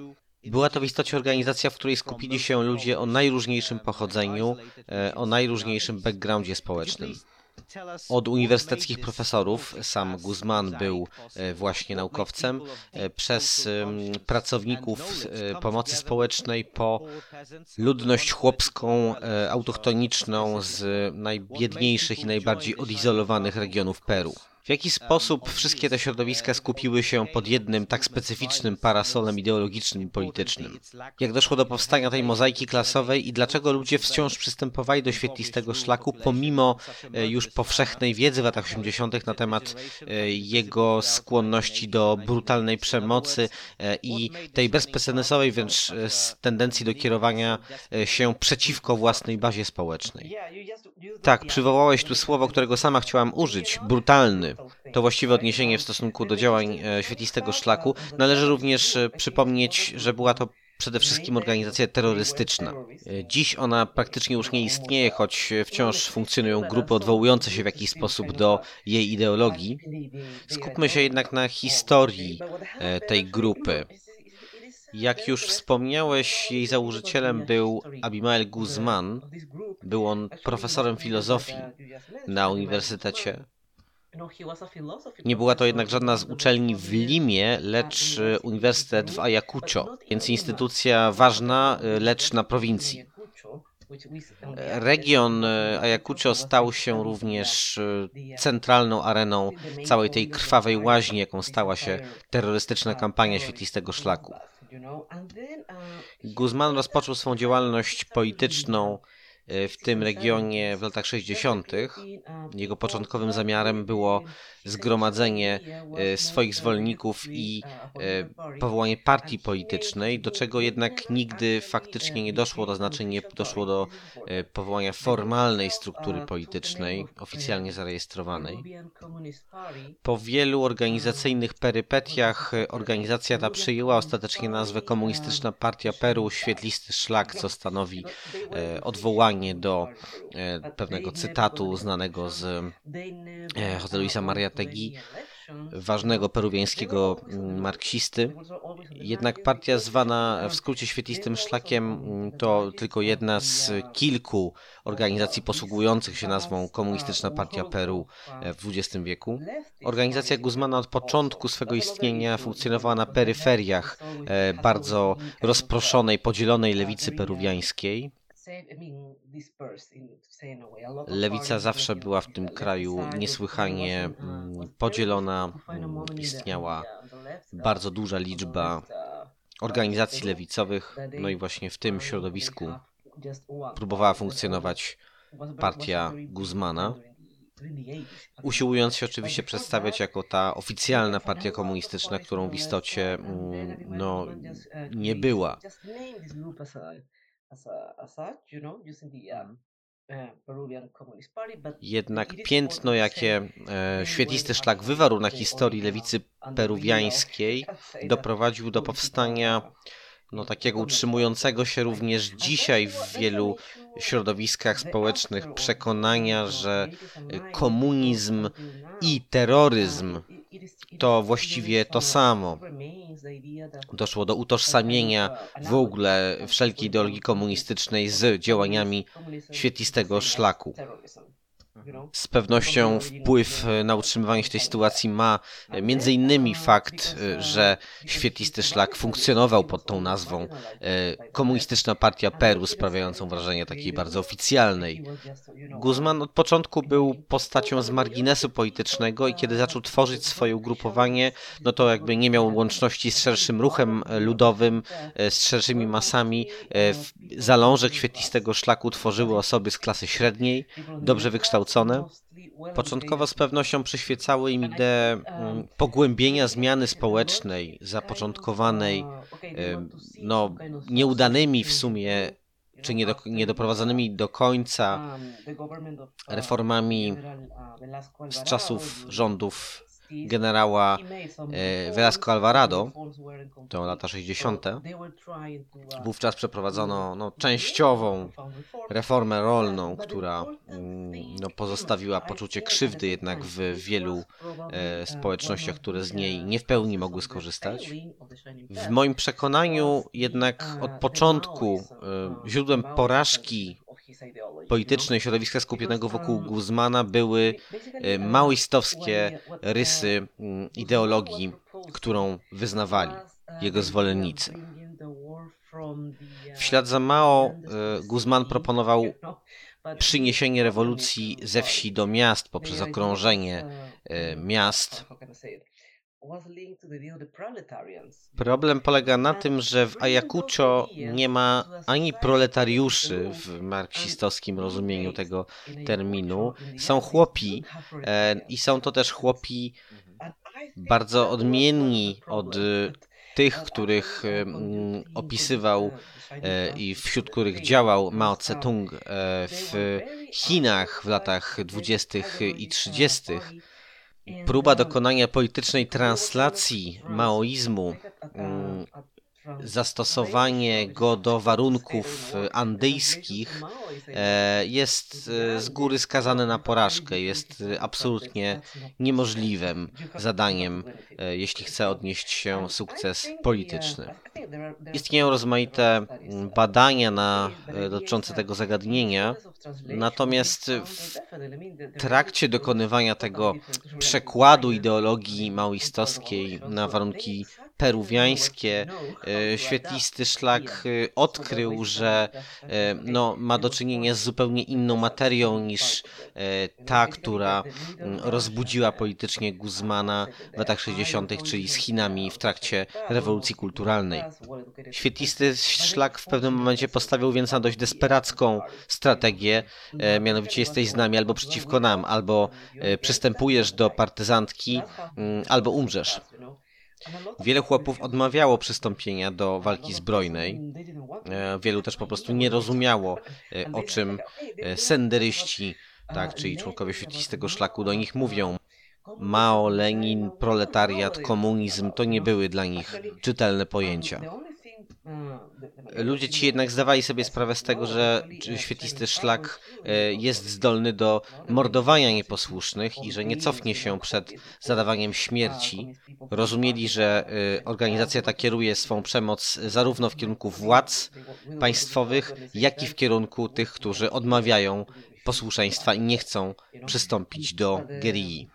[0.45, 4.57] była to w istocie organizacja, w której skupili się ludzie o najróżniejszym pochodzeniu,
[5.15, 7.15] o najróżniejszym backgroundzie społecznym
[8.09, 12.61] od uniwersyteckich profesorów, sam Guzman był e, właśnie naukowcem,
[12.93, 13.69] e, przez
[14.27, 17.07] pracowników e, pomocy społecznej po
[17.79, 19.15] ludność chłopską,
[19.51, 24.35] autochtoniczną z najbiedniejszych i najbardziej odizolowanych regionów Peru.
[24.71, 30.81] Jaki sposób wszystkie te środowiska skupiły się pod jednym tak specyficznym parasolem ideologicznym i politycznym?
[31.21, 36.13] Jak doszło do powstania tej mozaiki klasowej i dlaczego ludzie wciąż przystępowali do świetlistego szlaku
[36.13, 36.77] pomimo
[37.15, 39.27] e, już powszechnej wiedzy w latach 80.
[39.27, 39.75] na temat
[40.07, 45.93] e, jego skłonności do brutalnej przemocy e, i tej bezprecedensowej wręcz
[46.41, 47.59] tendencji do kierowania
[48.05, 50.37] się przeciwko własnej bazie społecznej?
[51.23, 54.60] Tak, przywołałeś tu słowo, którego sama chciałam użyć, brutalny.
[54.93, 57.95] To właściwe odniesienie w stosunku do działań e, świetlistego szlaku.
[58.19, 62.71] Należy również e, przypomnieć, że była to przede wszystkim organizacja terrorystyczna.
[62.71, 67.91] E, dziś ona praktycznie już nie istnieje, choć wciąż funkcjonują grupy odwołujące się w jakiś
[67.91, 69.79] sposób do jej ideologii.
[70.49, 72.41] Skupmy się jednak na historii
[73.09, 73.87] tej grupy.
[74.93, 79.21] Jak już wspomniałeś, jej założycielem był Abimael Guzman.
[79.83, 81.55] Był on profesorem filozofii
[82.29, 83.45] na uniwersytecie.
[85.25, 91.13] Nie była to jednak żadna z uczelni w Limie, lecz uniwersytet w Ayacucho, więc instytucja
[91.13, 93.05] ważna, lecz na prowincji.
[94.57, 95.45] Region
[95.81, 97.81] Ayacucho stał się również
[98.39, 99.51] centralną areną
[99.85, 101.99] całej tej krwawej łaźni, jaką stała się
[102.31, 104.35] terrorystyczna kampania świetlistego szlaku.
[106.25, 109.20] Guzman rozpoczął swą działalność polityczną E,
[109.69, 111.73] w tym regionie w latach 60.
[112.55, 114.23] Jego początkowym zamiarem było
[114.65, 115.61] zgromadzenie
[115.97, 117.63] e, swoich zwolenników i
[118.01, 123.67] e, powołanie partii politycznej, do czego jednak nigdy faktycznie nie doszło, to znaczy nie doszło
[123.67, 123.87] do
[124.53, 128.63] powołania formalnej struktury politycznej, oficjalnie zarejestrowanej.
[130.03, 137.49] Po wielu organizacyjnych perypetiach organizacja ta przyjęła ostatecznie nazwę Komunistyczna Partia Peru, świetlisty szlak, co
[137.49, 138.05] stanowi
[138.83, 139.89] odwołanie do
[140.35, 144.21] e, pewnego cytatu znanego z e, Jose Luisa
[144.51, 144.95] Mariategi,
[145.73, 147.17] ważnego peruwiańskiego
[147.57, 148.33] marksisty.
[148.91, 152.03] Jednak partia zwana w skrócie świetlistym szlakiem
[152.39, 158.07] to tylko jedna z kilku organizacji posługujących się nazwą Komunistyczna Partia Peru
[158.41, 159.41] e, w XX wieku.
[159.85, 163.99] Organizacja Guzmana od początku swego istnienia funkcjonowała na peryferiach
[164.63, 168.20] bardzo rozproszonej, podzielonej lewicy peruwiańskiej.
[171.07, 175.53] Lewica zawsze była w tym kraju niesłychanie mm, podzielona.
[175.69, 176.83] Mm, istniała
[177.53, 178.85] bardzo duża liczba uh,
[179.61, 182.73] organizacji lewicowych, no i właśnie w tym środowisku
[183.75, 184.99] próbowała funkcjonować
[185.59, 186.95] partia Guzmana,
[188.43, 194.27] usiłując się oczywiście przedstawiać jako ta oficjalna partia komunistyczna, którą w istocie mm, no,
[194.91, 195.59] nie była
[197.51, 199.59] as a, as such, you know, using the um,
[201.81, 206.21] jednak piętno, jakie e, świetlisty szlak wywarł na historii lewicy
[206.57, 207.67] peruwiańskiej,
[208.09, 209.73] doprowadził do powstania
[210.33, 213.57] no, takiego utrzymującego się również dzisiaj w wielu
[213.99, 216.89] środowiskach społecznych przekonania, że
[217.53, 218.51] komunizm
[219.03, 220.21] i terroryzm
[220.99, 222.59] to właściwie to samo.
[223.93, 229.07] Doszło do utożsamienia w ogóle wszelkiej ideologii komunistycznej z działaniami
[229.53, 230.75] świetlistego szlaku.
[232.13, 235.39] Z pewnością wpływ e, na utrzymywanie się tej sytuacji ma
[235.71, 240.49] e, między innymi fakt, e, że świetlisty szlak funkcjonował pod tą nazwą
[241.33, 245.05] Komunistyczna Partia Peru, sprawiającą wrażenie takiej bardzo oficjalnej.
[245.71, 251.73] Guzman od początku był postacią z marginesu politycznego i kiedy zaczął tworzyć swoje ugrupowanie, no
[251.73, 254.83] to jakby nie miał łączności z szerszym ruchem ludowym,
[255.31, 256.47] z szerszymi masami.
[257.37, 260.67] Zalążek świetlistego szlaku tworzyły osoby z klasy średniej,
[261.03, 261.70] dobrze wykształcone
[262.75, 269.05] Początkowo z pewnością przyświecały im ideę mm, pogłębienia zmiany społecznej zapoczątkowanej
[270.23, 270.55] no,
[270.91, 272.31] nieudanymi w sumie
[272.83, 272.95] czy
[273.27, 275.19] niedoprowadzonymi do końca
[276.29, 277.17] reformami
[278.31, 280.99] z czasów rządów generała
[281.53, 282.91] e, Velasco Alvarado,
[283.69, 284.67] to lata 60.
[286.05, 288.31] Wówczas przeprowadzono no, częściową
[288.91, 294.23] reformę rolną, która mm, no, pozostawiła poczucie krzywdy jednak w wielu
[294.73, 297.91] e, społecznościach, które z niej nie w pełni mogły skorzystać.
[298.71, 301.85] W moim przekonaniu jednak od początku
[302.45, 303.77] e, źródłem porażki
[304.69, 307.55] politycznej środowiska skupionego wokół Guzmana były
[307.95, 311.53] e, maoistowskie rysy mm, ideologii,
[311.93, 313.13] którą wyznawali
[313.61, 314.55] jego zwolennicy.
[316.57, 317.53] W ślad za Mao e,
[318.07, 319.05] Guzman proponował
[319.99, 323.65] przyniesienie rewolucji ze wsi do miast poprzez okrążenie
[324.37, 325.05] miast.
[328.37, 335.47] Problem polega na tym, że w Ayacucho nie ma ani proletariuszy w marksistowskim rozumieniu tego
[335.87, 336.55] terminu.
[336.79, 337.65] Są chłopi
[338.49, 339.75] i są to też chłopi
[340.77, 342.57] bardzo odmienni od
[343.35, 344.23] tych, których
[345.15, 345.91] opisywał
[346.31, 348.99] e, i wśród których działał Mao Tse-tung e,
[349.49, 350.01] w
[350.33, 352.19] Chinach w latach 20.
[352.57, 353.33] i 30.
[354.47, 357.97] Próba dokonania politycznej translacji maoizmu
[359.65, 363.63] zastosowanie go do warunków andyjskich
[364.09, 367.21] e, jest e, z góry skazane na porażkę.
[367.21, 368.61] Jest absolutnie
[369.01, 370.85] niemożliwym zadaniem,
[371.19, 374.15] e, jeśli chce odnieść się sukces polityczny.
[374.93, 376.07] Istnieją rozmaite
[376.57, 377.51] badania na,
[377.91, 379.35] dotyczące tego zagadnienia,
[379.85, 381.19] natomiast w
[381.99, 383.55] trakcie dokonywania tego
[383.99, 387.47] przekładu ideologii maoistowskiej na warunki
[387.81, 388.87] peruwiańskie,
[389.55, 392.29] e, świetlisty szlak e, odkrył, że
[392.63, 396.03] e, no, ma do czynienia z zupełnie inną materią niż
[396.87, 397.63] ta, która
[398.23, 404.23] rozbudziła politycznie Guzmana w latach 60., czyli z Chinami w trakcie rewolucji kulturalnej.
[404.91, 409.63] Świetlisty szlak w pewnym momencie postawił więc na dość desperacką strategię,
[410.21, 412.49] mianowicie jesteś z nami albo przeciwko nam, albo
[413.01, 414.83] przystępujesz do partyzantki,
[415.49, 416.21] albo umrzesz.
[417.41, 420.61] Wiele chłopów odmawiało przystąpienia do walki zbrojnej.
[421.31, 423.19] E, wielu też po prostu nie rozumiało,
[423.53, 424.19] e, o czym
[424.59, 425.75] e, senderyści,
[426.15, 428.57] tak, czyli członkowie świetlistego szlaku do nich mówią.
[429.19, 434.21] Mao, Lenin, proletariat, komunizm to nie były dla nich czytelne pojęcia.
[435.97, 441.23] Ludzie ci jednak zdawali sobie sprawę z tego, że świetlisty szlak e, jest zdolny do
[441.49, 445.93] mordowania nieposłusznych i że nie cofnie się przed zadawaniem śmierci.
[446.31, 451.11] Rozumieli, że e, organizacja ta kieruje swą przemoc zarówno w kierunku władz
[451.61, 454.87] państwowych, jak i w kierunku tych, którzy odmawiają
[455.25, 456.55] posłuszeństwa i nie chcą
[456.87, 458.49] przystąpić do gerii.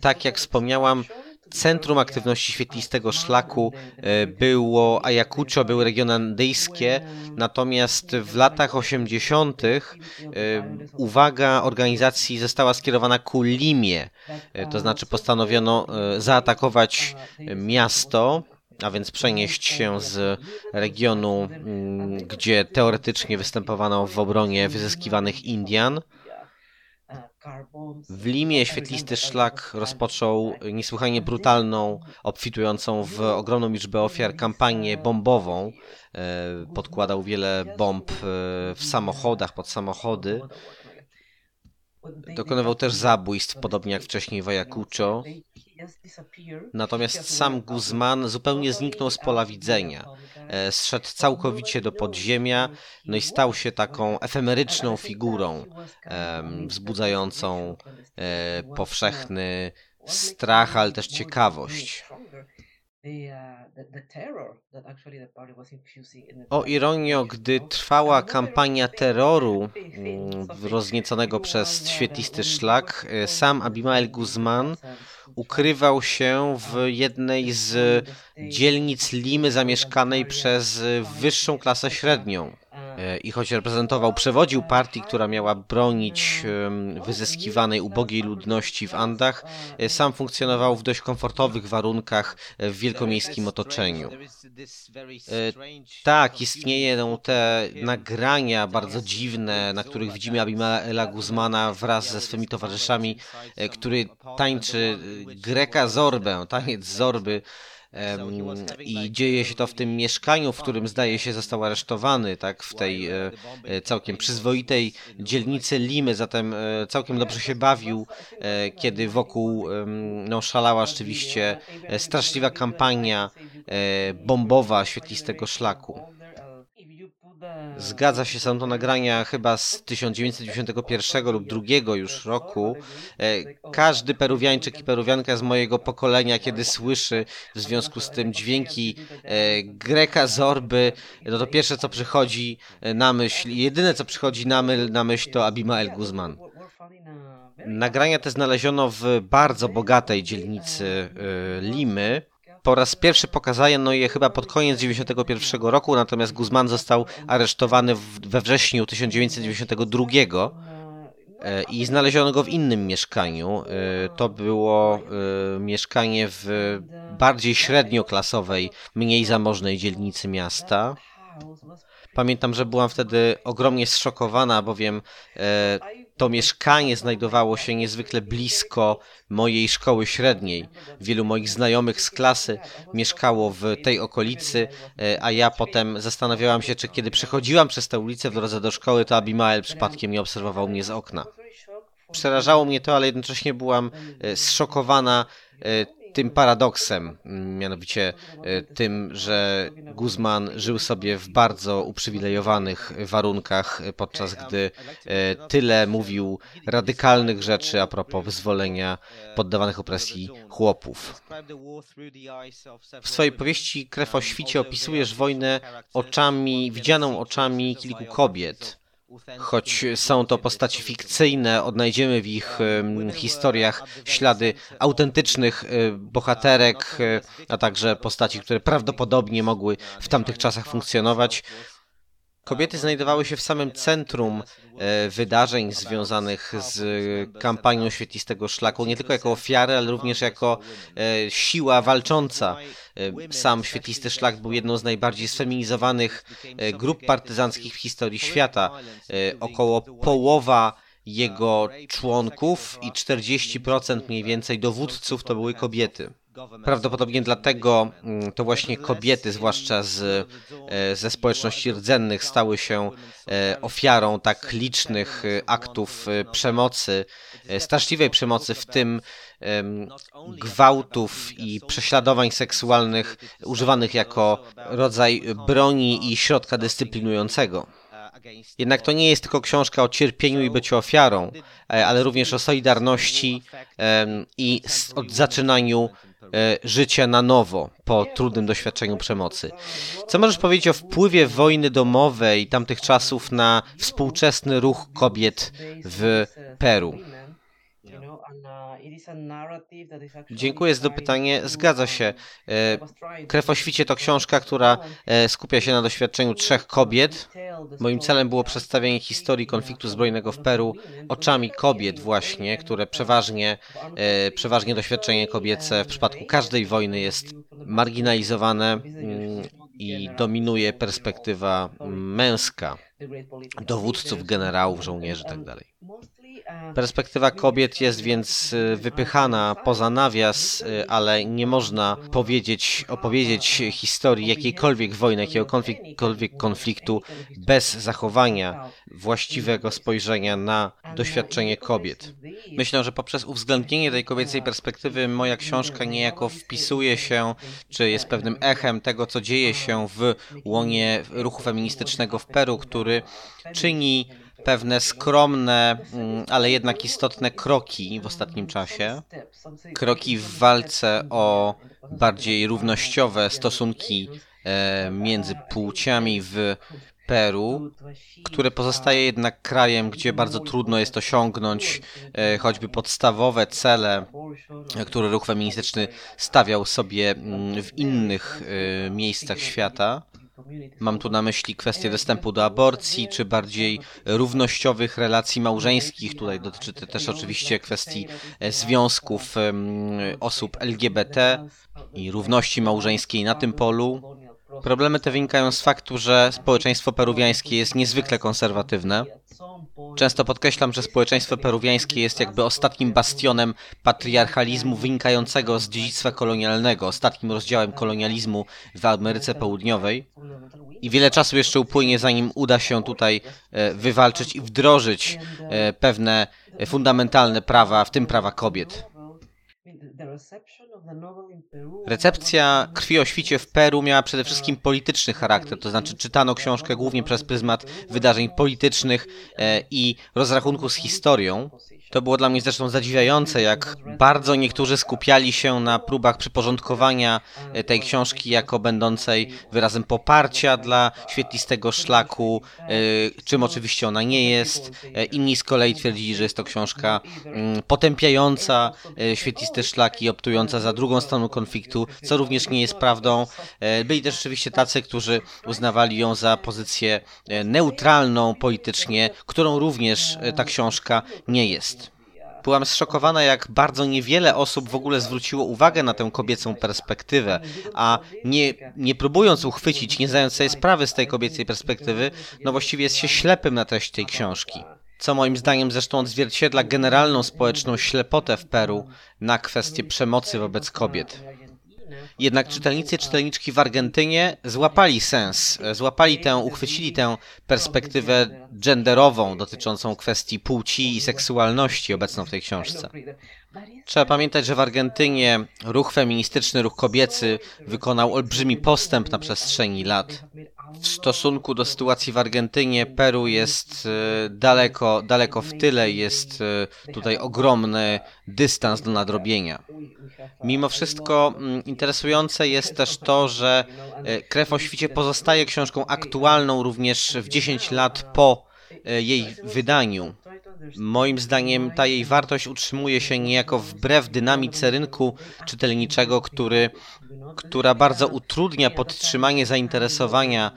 [0.00, 1.04] Tak jak wspomniałam,
[1.50, 7.00] centrum aktywności świetlistego szlaku e, było Ayacucho, były regiony andyjskie,
[7.36, 9.62] natomiast w latach 80.
[9.64, 9.80] E,
[10.96, 14.10] uwaga organizacji została skierowana ku Limie,
[14.52, 15.86] e, to znaczy postanowiono
[16.18, 17.16] zaatakować
[17.56, 18.42] miasto,
[18.82, 20.40] a więc przenieść się z
[20.72, 26.00] regionu, mm, gdzie teoretycznie występowano w obronie wyzyskiwanych Indian
[28.10, 35.72] w Limie świetlisty szlak rozpoczął niesłychanie brutalną, obfitującą w ogromną liczbę ofiar kampanię bombową.
[36.14, 38.14] E, podkładał wiele bomb e,
[38.74, 40.40] w samochodach, pod samochody.
[42.36, 45.22] Dokonywał też zabójstw, podobnie jak wcześniej w Ayacucho.
[46.74, 50.06] Natomiast sam Guzman zupełnie zniknął z pola widzenia.
[50.48, 52.68] E, zszedł całkowicie do podziemia,
[53.06, 55.64] no i stał się taką efemeryczną figurą,
[56.66, 57.76] wzbudzającą
[58.16, 59.72] e, powszechny
[60.06, 62.04] strach, ale też ciekawość.
[66.50, 74.76] O ironio, gdy trwała kampania terroru mm, roznieconego przez świetlisty szlak, e, sam Abimael Guzman
[75.36, 78.04] ukrywał się w jednej z
[78.48, 80.82] dzielnic Limy zamieszkanej przez
[81.20, 82.56] wyższą klasę średnią.
[82.72, 86.42] E, I choć reprezentował, przewodził partii, która miała bronić
[87.06, 89.44] wyzyskiwanej ubogiej ludności w Andach,
[89.78, 94.10] e, sam funkcjonował w dość komfortowych warunkach e, w wielkomiejskim otoczeniu.
[96.02, 103.18] Tak, istnieją te nagrania bardzo dziwne, na których widzimy Abimaela Guzmana wraz ze swymi towarzyszami,
[103.72, 107.42] który tańczy Greka Zorbę, taniec Zorby
[108.78, 112.74] i dzieje się to w tym mieszkaniu, w którym zdaje się został aresztowany, tak, w
[112.74, 113.30] tej e,
[113.64, 118.06] e, całkiem przyzwoitej dzielnicy Limy, zatem e, całkiem dobrze się bawił,
[118.76, 119.66] kiedy wokół
[120.28, 121.58] no, szalała rzeczywiście
[121.98, 123.30] straszliwa kampania
[124.14, 126.00] bombowa świetlistego szlaku.
[127.76, 132.76] Zgadza się, są to nagrania chyba z 1991 lub drugiego już roku.
[133.18, 137.24] E, każdy peruwiańczyk i peruwianka z mojego pokolenia, kiedy słyszy
[137.54, 140.92] w związku z tym dźwięki e, Greka Zorby,
[141.24, 142.58] no to pierwsze co przychodzi
[142.94, 146.36] na myśl, jedyne co przychodzi na myśl, na myśl to Abimael Guzman.
[147.66, 152.22] Nagrania te znaleziono w bardzo bogatej dzielnicy e, Limy,
[152.62, 157.94] Po raz pierwszy pokazano je chyba pod koniec 1991 roku, natomiast Guzman został aresztowany
[158.26, 160.04] we wrześniu 1992
[161.40, 163.64] e, i znaleziono go w innym mieszkaniu.
[163.66, 164.98] E, to było
[165.56, 166.78] e, mieszkanie w
[167.18, 170.96] bardziej średnioklasowej, mniej zamożnej dzielnicy miasta.
[172.14, 175.02] Pamiętam, że byłam wtedy ogromnie zszokowana, bowiem
[176.22, 180.68] to mieszkanie znajdowało się niezwykle blisko mojej szkoły średniej.
[181.00, 182.58] Wielu moich znajomych z klasy
[182.94, 187.98] mieszkało w tej okolicy, e, a ja potem zastanawiałam się, czy kiedy przechodziłam przez tę
[187.98, 191.24] ulicę w drodze do szkoły, to Abimael przypadkiem nie obserwował mnie z okna.
[192.12, 195.26] Przerażało mnie to, ale jednocześnie byłam e, zszokowana
[195.62, 197.18] e, tym paradoksem,
[197.58, 198.12] mianowicie
[198.44, 204.70] e, tym, że Guzman żył sobie w bardzo uprzywilejowanych warunkach, podczas gdy
[205.06, 208.98] e, tyle mówił radykalnych rzeczy a propos wyzwolenia
[209.34, 211.22] poddawanych opresji chłopów.
[213.02, 215.60] W swojej powieści Krew o świcie opisujesz wojnę
[215.94, 218.81] oczami, widzianą oczami kilku kobiet.
[219.38, 222.58] Choć są to postaci fikcyjne, odnajdziemy w ich
[223.14, 230.66] historiach ślady autentycznych e, bohaterek, e, a także postaci, które prawdopodobnie mogły w tamtych czasach
[230.66, 231.42] funkcjonować.
[232.44, 234.42] Kobiety znajdowały się w samym centrum
[234.78, 236.80] e, wydarzeń związanych z
[237.38, 240.58] kampanią świetlistego szlaku, nie tylko jako ofiary, ale również jako
[240.96, 242.56] e, siła walcząca.
[242.96, 246.24] E, sam świetlisty szlak był jedną z najbardziej sfeminizowanych
[246.72, 248.70] grup partyzanckich w historii świata.
[249.40, 250.72] Około połowa
[251.06, 256.12] jego członków i 40% mniej więcej dowódców to były kobiety.
[256.64, 260.28] Prawdopodobnie dlatego mm, to właśnie kobiety, zwłaszcza z,
[260.68, 262.90] e, ze społeczności rdzennych, stały się
[263.30, 267.04] e, ofiarą tak licznych e, aktów przemocy,
[267.58, 269.00] straszliwej przemocy, w tym
[270.28, 277.66] gwałtów i prześladowań seksualnych używanych jako rodzaj broni i środka dyscyplinującego.
[278.58, 281.32] Jednak to nie jest tylko książka o cierpieniu i byciu ofiarą,
[281.68, 283.42] ale również o solidarności
[284.38, 284.62] i
[285.08, 285.88] zaczynaniu
[286.64, 289.50] życia na nowo po trudnym doświadczeniu przemocy.
[290.08, 295.52] Co możesz powiedzieć o wpływie wojny domowej tamtych czasów na współczesny ruch kobiet
[295.84, 296.26] w
[296.58, 296.98] Peru?
[300.30, 301.40] Dziękuję za to pytanie.
[301.44, 302.14] Zgadza się.
[302.48, 302.78] E,
[303.26, 307.28] Krew o świcie to książka, która e, skupia się na doświadczeniu trzech kobiet.
[307.80, 310.74] Moim celem było przedstawienie historii konfliktu zbrojnego w Peru
[311.08, 313.58] oczami kobiet właśnie, które przeważnie,
[313.96, 317.34] e, przeważnie doświadczenie kobiece w przypadku każdej wojny jest
[317.66, 319.42] marginalizowane mm,
[319.78, 322.78] i dominuje perspektywa męska
[323.66, 325.56] dowódców, generałów, żołnierzy itd.
[326.74, 334.26] Perspektywa kobiet jest więc y, wypychana poza nawias, y, ale nie można powiedzieć, opowiedzieć historii
[334.26, 337.02] jakiejkolwiek wojny, jakiegokolwiek konfliktu
[337.36, 342.14] bez zachowania właściwego spojrzenia na doświadczenie kobiet.
[342.52, 347.34] Myślę, że poprzez uwzględnienie tej kobiecej perspektywy moja książka niejako wpisuje się,
[347.68, 353.02] czy jest pewnym echem tego, co dzieje się w łonie ruchu feministycznego w Peru, który
[353.52, 354.08] czyni
[354.44, 359.02] pewne skromne, mm, ale jednak istotne kroki w ostatnim czasie.
[359.74, 361.54] Kroki w walce o
[361.90, 364.08] bardziej równościowe stosunki
[364.44, 366.56] e, między płciami w
[367.06, 367.70] Peru,
[368.24, 371.80] które pozostaje jednak krajem, gdzie bardzo trudno jest osiągnąć
[372.12, 374.06] e, choćby podstawowe cele,
[374.86, 378.42] które ruch feministyczny stawiał sobie mm, w innych
[378.86, 380.02] e, miejscach świata.
[380.80, 386.16] Mam tu na myśli kwestię dostępu do aborcji, czy bardziej równościowych relacji małżeńskich.
[386.16, 388.06] Tutaj dotyczy to też oczywiście kwestii
[388.40, 389.34] e, związków
[390.20, 391.48] osób LGBT
[391.94, 394.16] i równości małżeńskiej na tym polu.
[394.60, 399.04] Problemy te wynikają z faktu, że społeczeństwo peruwiańskie jest niezwykle konserwatywne.
[399.96, 407.32] Często podkreślam, że społeczeństwo peruwiańskie jest jakby ostatnim bastionem patriarchalizmu wynikającego z dziedzictwa kolonialnego, ostatnim
[407.32, 410.06] rozdziałem kolonializmu w Ameryce Południowej.
[410.82, 416.26] I wiele czasu jeszcze upłynie, zanim uda się tutaj e, wywalczyć i wdrożyć e, pewne
[416.66, 418.91] fundamentalne prawa, w tym prawa kobiet.
[421.86, 426.76] Recepcja krwi o świcie w Peru miała przede wszystkim polityczny charakter, to znaczy czytano książkę
[426.76, 429.06] głównie przez pryzmat wydarzeń politycznych
[429.38, 431.50] e, i rozrachunku z historią.
[431.92, 437.20] To było dla mnie zresztą zadziwiające, jak bardzo niektórzy skupiali się na próbach przyporządkowania
[437.52, 442.66] e, tej książki jako będącej wyrazem poparcia dla świetlistego szlaku, e,
[443.24, 444.70] czym oczywiście ona nie jest.
[444.94, 448.72] E, inni z kolei twierdzili, że jest to książka mm, potępiająca
[449.14, 453.26] świetlisty szlak i optująca za drugą stroną konfliktu, co również nie jest prawdą.
[453.84, 457.00] Byli też oczywiście tacy, którzy uznawali ją za pozycję
[457.44, 461.81] neutralną politycznie, którą również ta książka nie jest.
[462.44, 467.40] Byłam zszokowana, jak bardzo niewiele osób w ogóle zwróciło uwagę na tę kobiecą perspektywę,
[467.74, 472.10] a nie, nie próbując uchwycić, nie zdając sobie sprawy z tej kobiecej perspektywy,
[472.44, 474.64] no właściwie jest się ślepym na treść tej książki.
[474.98, 478.88] Co moim zdaniem zresztą odzwierciedla generalną społeczną ślepotę w Peru
[479.20, 481.20] na kwestię przemocy wobec kobiet.
[482.18, 490.40] Jednak czytelnicy czytelniczki w Argentynie złapali sens, złapali tę, uchwycili tę perspektywę genderową dotyczącą kwestii
[490.40, 492.88] płci i seksualności obecną w tej książce.
[493.84, 500.24] Trzeba pamiętać, że w Argentynie ruch feministyczny, ruch kobiecy wykonał olbrzymi postęp na przestrzeni lat.
[500.80, 506.40] W stosunku do sytuacji w Argentynie, Peru jest e, daleko, daleko w tyle, jest
[506.86, 509.62] e, tutaj ogromny dystans do nadrobienia.
[510.44, 513.64] Mimo wszystko mm, interesujące jest też to, że
[514.04, 518.52] e, Krew o świcie pozostaje książką aktualną również w 10 lat po
[518.84, 520.14] jej wydaniu.
[520.76, 526.70] Moim zdaniem ta jej wartość utrzymuje się niejako wbrew dynamice rynku czytelniczego, który,
[527.36, 530.52] która bardzo utrudnia podtrzymanie zainteresowania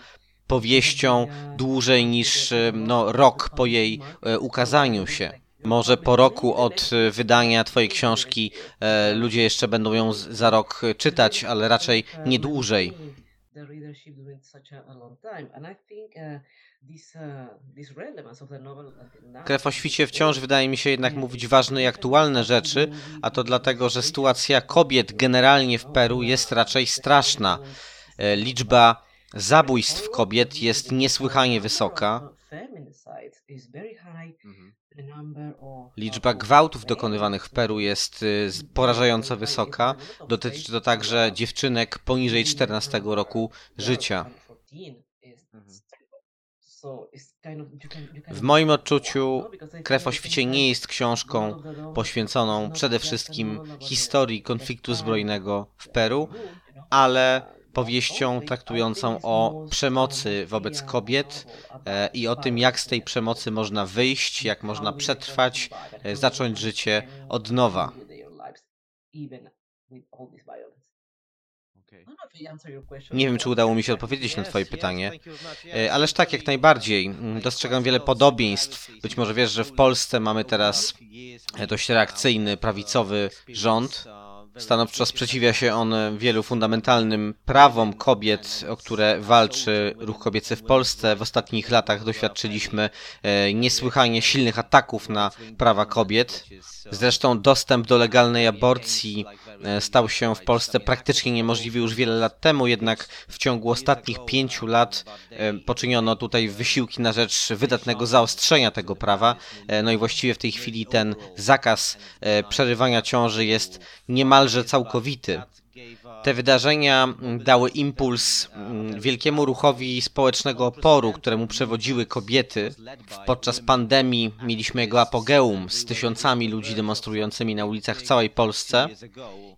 [0.47, 1.27] powieścią
[1.57, 5.31] dłużej niż no, rok po jej e, ukazaniu się.
[5.63, 10.81] Może po roku od e, wydania Twojej książki e, ludzie jeszcze będą ją za rok
[10.97, 12.93] czytać, ale raczej nie dłużej.
[19.45, 23.43] Krew o świcie wciąż wydaje mi się jednak mówić ważne i aktualne rzeczy, a to
[23.43, 27.59] dlatego, że sytuacja kobiet generalnie w Peru jest raczej straszna.
[28.17, 32.29] E, liczba zabójstw kobiet jest niesłychanie wysoka.
[35.97, 39.95] Liczba gwałtów dokonywanych w Peru jest y, porażająco wysoka.
[40.27, 44.25] Dotyczy to także dziewczynek poniżej 14 roku życia.
[48.31, 49.43] W moim odczuciu
[49.83, 51.61] Krew o świcie nie jest książką
[51.95, 56.27] poświęconą przede wszystkim historii konfliktu zbrojnego w Peru,
[56.89, 61.47] ale powieścią traktującą o przemocy wobec kobiet
[61.85, 65.69] e, i o tym, jak z tej przemocy można wyjść, jak można przetrwać,
[66.03, 67.91] e, zacząć życie od nowa.
[73.13, 75.11] Nie wiem, czy udało mi się odpowiedzieć na Twoje pytanie,
[75.73, 77.05] e, ależ tak, jak najbardziej.
[77.05, 78.91] Mm, dostrzegam wiele podobieństw.
[79.01, 80.93] Być może wiesz, że w Polsce mamy teraz
[81.67, 84.05] dość reakcyjny, prawicowy rząd.
[84.57, 91.15] Stanowczo sprzeciwia się on wielu fundamentalnym prawom kobiet, o które walczy ruch kobiecy w Polsce.
[91.15, 92.89] W ostatnich latach doświadczyliśmy
[93.23, 96.45] e, niesłychanie silnych ataków na prawa kobiet.
[96.91, 99.25] Zresztą dostęp do legalnej aborcji
[99.63, 104.17] e, stał się w Polsce praktycznie niemożliwy już wiele lat temu, jednak w ciągu ostatnich
[104.25, 109.35] pięciu lat e, poczyniono tutaj wysiłki na rzecz wydatnego zaostrzenia tego prawa.
[109.83, 111.97] No i właściwie w tej chwili ten zakaz
[112.49, 113.79] przerywania ciąży jest
[114.45, 115.41] niemalże całkowity.
[116.23, 122.75] Te wydarzenia dały impuls mm, wielkiemu ruchowi społecznego oporu, któremu przewodziły kobiety.
[123.25, 128.87] Podczas pandemii mieliśmy jego apogeum z tysiącami ludzi demonstrującymi na ulicach w całej Polsce.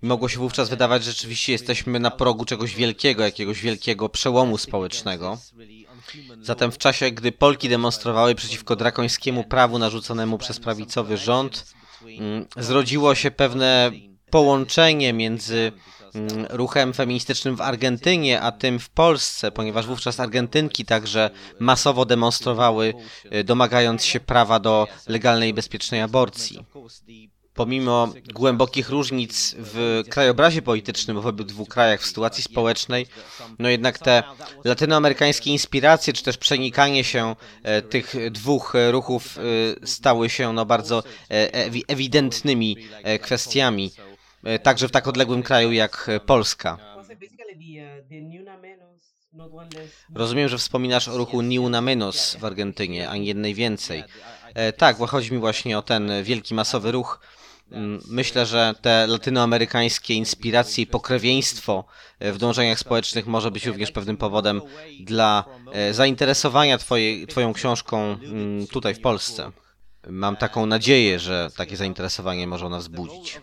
[0.01, 5.37] Mogło się wówczas wydawać, że rzeczywiście jesteśmy na progu czegoś wielkiego, jakiegoś wielkiego przełomu społecznego.
[6.41, 11.73] Zatem w czasie, gdy Polki demonstrowały przeciwko drakońskiemu prawu narzuconemu przez prawicowy rząd,
[12.19, 13.91] mm, zrodziło się pewne
[14.29, 15.71] połączenie między
[16.15, 22.93] mm, ruchem feministycznym w Argentynie, a tym w Polsce, ponieważ wówczas Argentynki także masowo demonstrowały,
[23.33, 26.65] y, domagając się prawa do legalnej i bezpiecznej aborcji.
[27.57, 33.07] Pomimo głębokich różnic w krajobrazie politycznym w obydwu krajach, w sytuacji społecznej,
[33.59, 34.23] no jednak te
[34.63, 39.41] latynoamerykańskie inspiracje, czy też przenikanie się e, tych dwóch ruchów e,
[39.87, 41.53] stały się no bardzo e,
[41.87, 42.77] ewidentnymi
[43.21, 43.91] kwestiami.
[44.43, 46.77] E, także w tak odległym kraju jak Polska.
[50.15, 54.03] Rozumiem, że wspominasz o ruchu Niu na Menos w Argentynie, ani jednej więcej.
[54.53, 57.19] E, tak, bo chodzi mi właśnie o ten wielki masowy ruch.
[57.71, 61.85] Mm, myślę, że te latynoamerykańskie inspiracje i pokrewieństwo
[62.19, 64.61] e, w dążeniach społecznych może być również pewnym powodem
[64.99, 65.43] dla
[65.91, 69.51] zainteresowania twojej, Twoją książką mm, tutaj w Polsce.
[70.09, 73.41] mam taką nadzieję, że takie zainteresowanie może ona wzbudzić.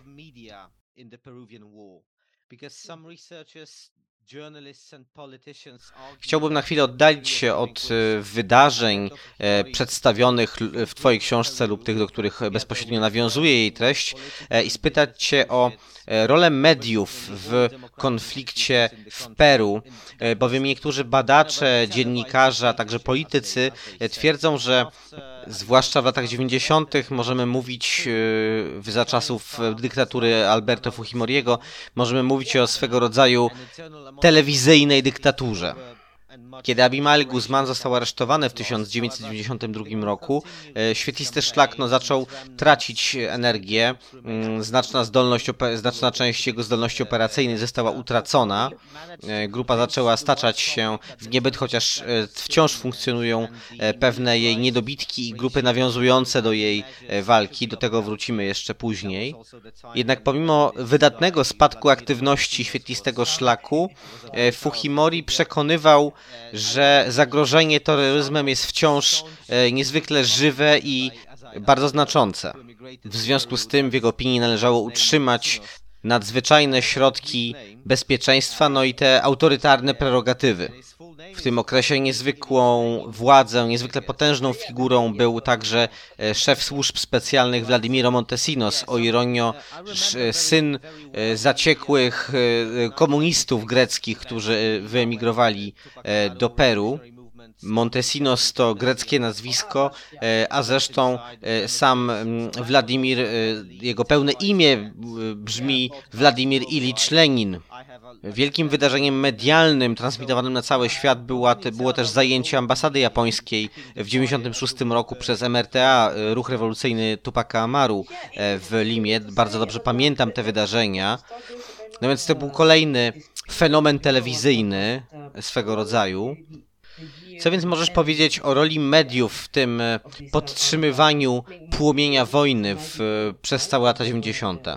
[6.19, 11.97] Chciałbym na chwilę oddalić się od e, wydarzeń e, przedstawionych w Twojej książce lub tych,
[11.97, 14.15] do których bezpośrednio nawiązuje jej treść
[14.49, 15.71] e, i spytać Cię o
[16.07, 19.81] rolę mediów w konflikcie w Peru,
[20.37, 23.71] bowiem niektórzy badacze, dziennikarze, a także politycy
[24.11, 24.85] twierdzą, że
[25.47, 26.93] zwłaszcza w latach 90.
[27.09, 28.09] możemy mówić
[28.81, 31.59] za czasów dyktatury Alberto Fujimoriego,
[31.95, 33.49] możemy mówić o swego rodzaju
[34.21, 35.75] telewizyjnej dyktaturze.
[36.63, 40.43] Kiedy Abimael Guzman został aresztowany w 1992 roku,
[40.77, 42.27] e, świetlisty szlak no, zaczął
[42.57, 43.95] tracić energię.
[44.25, 48.69] Mm, znaczna, zdolność, znaczna część jego zdolności operacyjnej została utracona.
[49.27, 52.03] E, grupa zaczęła staczać się w niebyt, chociaż e,
[52.33, 53.47] wciąż funkcjonują
[53.99, 56.83] pewne jej niedobitki i grupy nawiązujące do jej
[57.23, 57.67] walki.
[57.67, 59.35] Do tego wrócimy jeszcze później.
[59.95, 63.89] Jednak pomimo wydatnego spadku aktywności świetlistego szlaku,
[64.53, 66.11] Fujimori przekonywał
[66.53, 71.11] że zagrożenie terroryzmem jest wciąż e, niezwykle żywe i
[71.59, 72.53] bardzo znaczące.
[73.05, 75.61] W związku z tym, w jego opinii, należało utrzymać
[76.05, 80.71] nadzwyczajne środki bezpieczeństwa, no i te autorytarne prerogatywy.
[81.35, 85.87] W tym okresie niezwykłą władzę, niezwykle potężną figurą był także
[86.19, 89.53] e, szef służb specjalnych Wladimiro Montesinos, o ironio
[90.31, 90.79] syn
[91.13, 92.31] e, zaciekłych
[92.85, 95.73] e, komunistów greckich, którzy wyemigrowali
[96.39, 96.99] do Peru.
[97.65, 99.91] Montesinos to greckie nazwisko,
[100.49, 101.19] a zresztą
[101.67, 102.11] sam
[102.63, 103.17] Władimir,
[103.69, 104.91] jego pełne imię
[105.35, 107.59] brzmi Władimir Ilicz Lenin.
[108.23, 114.81] Wielkim wydarzeniem medialnym transmitowanym na cały świat była, było też zajęcie ambasady japońskiej w 1996
[114.81, 119.19] roku przez MRTA, ruch rewolucyjny Tupaka Amaru e, w Limie.
[119.19, 121.17] Bardzo dobrze pamiętam te wydarzenia.
[122.01, 123.13] No więc to był kolejny
[123.51, 125.01] fenomen telewizyjny
[125.41, 126.35] swego rodzaju.
[127.39, 129.99] Co więc możesz powiedzieć o roli mediów w tym e,
[130.31, 131.43] podtrzymywaniu
[131.77, 132.99] płomienia wojny w,
[133.41, 134.67] przez całe lata 90.?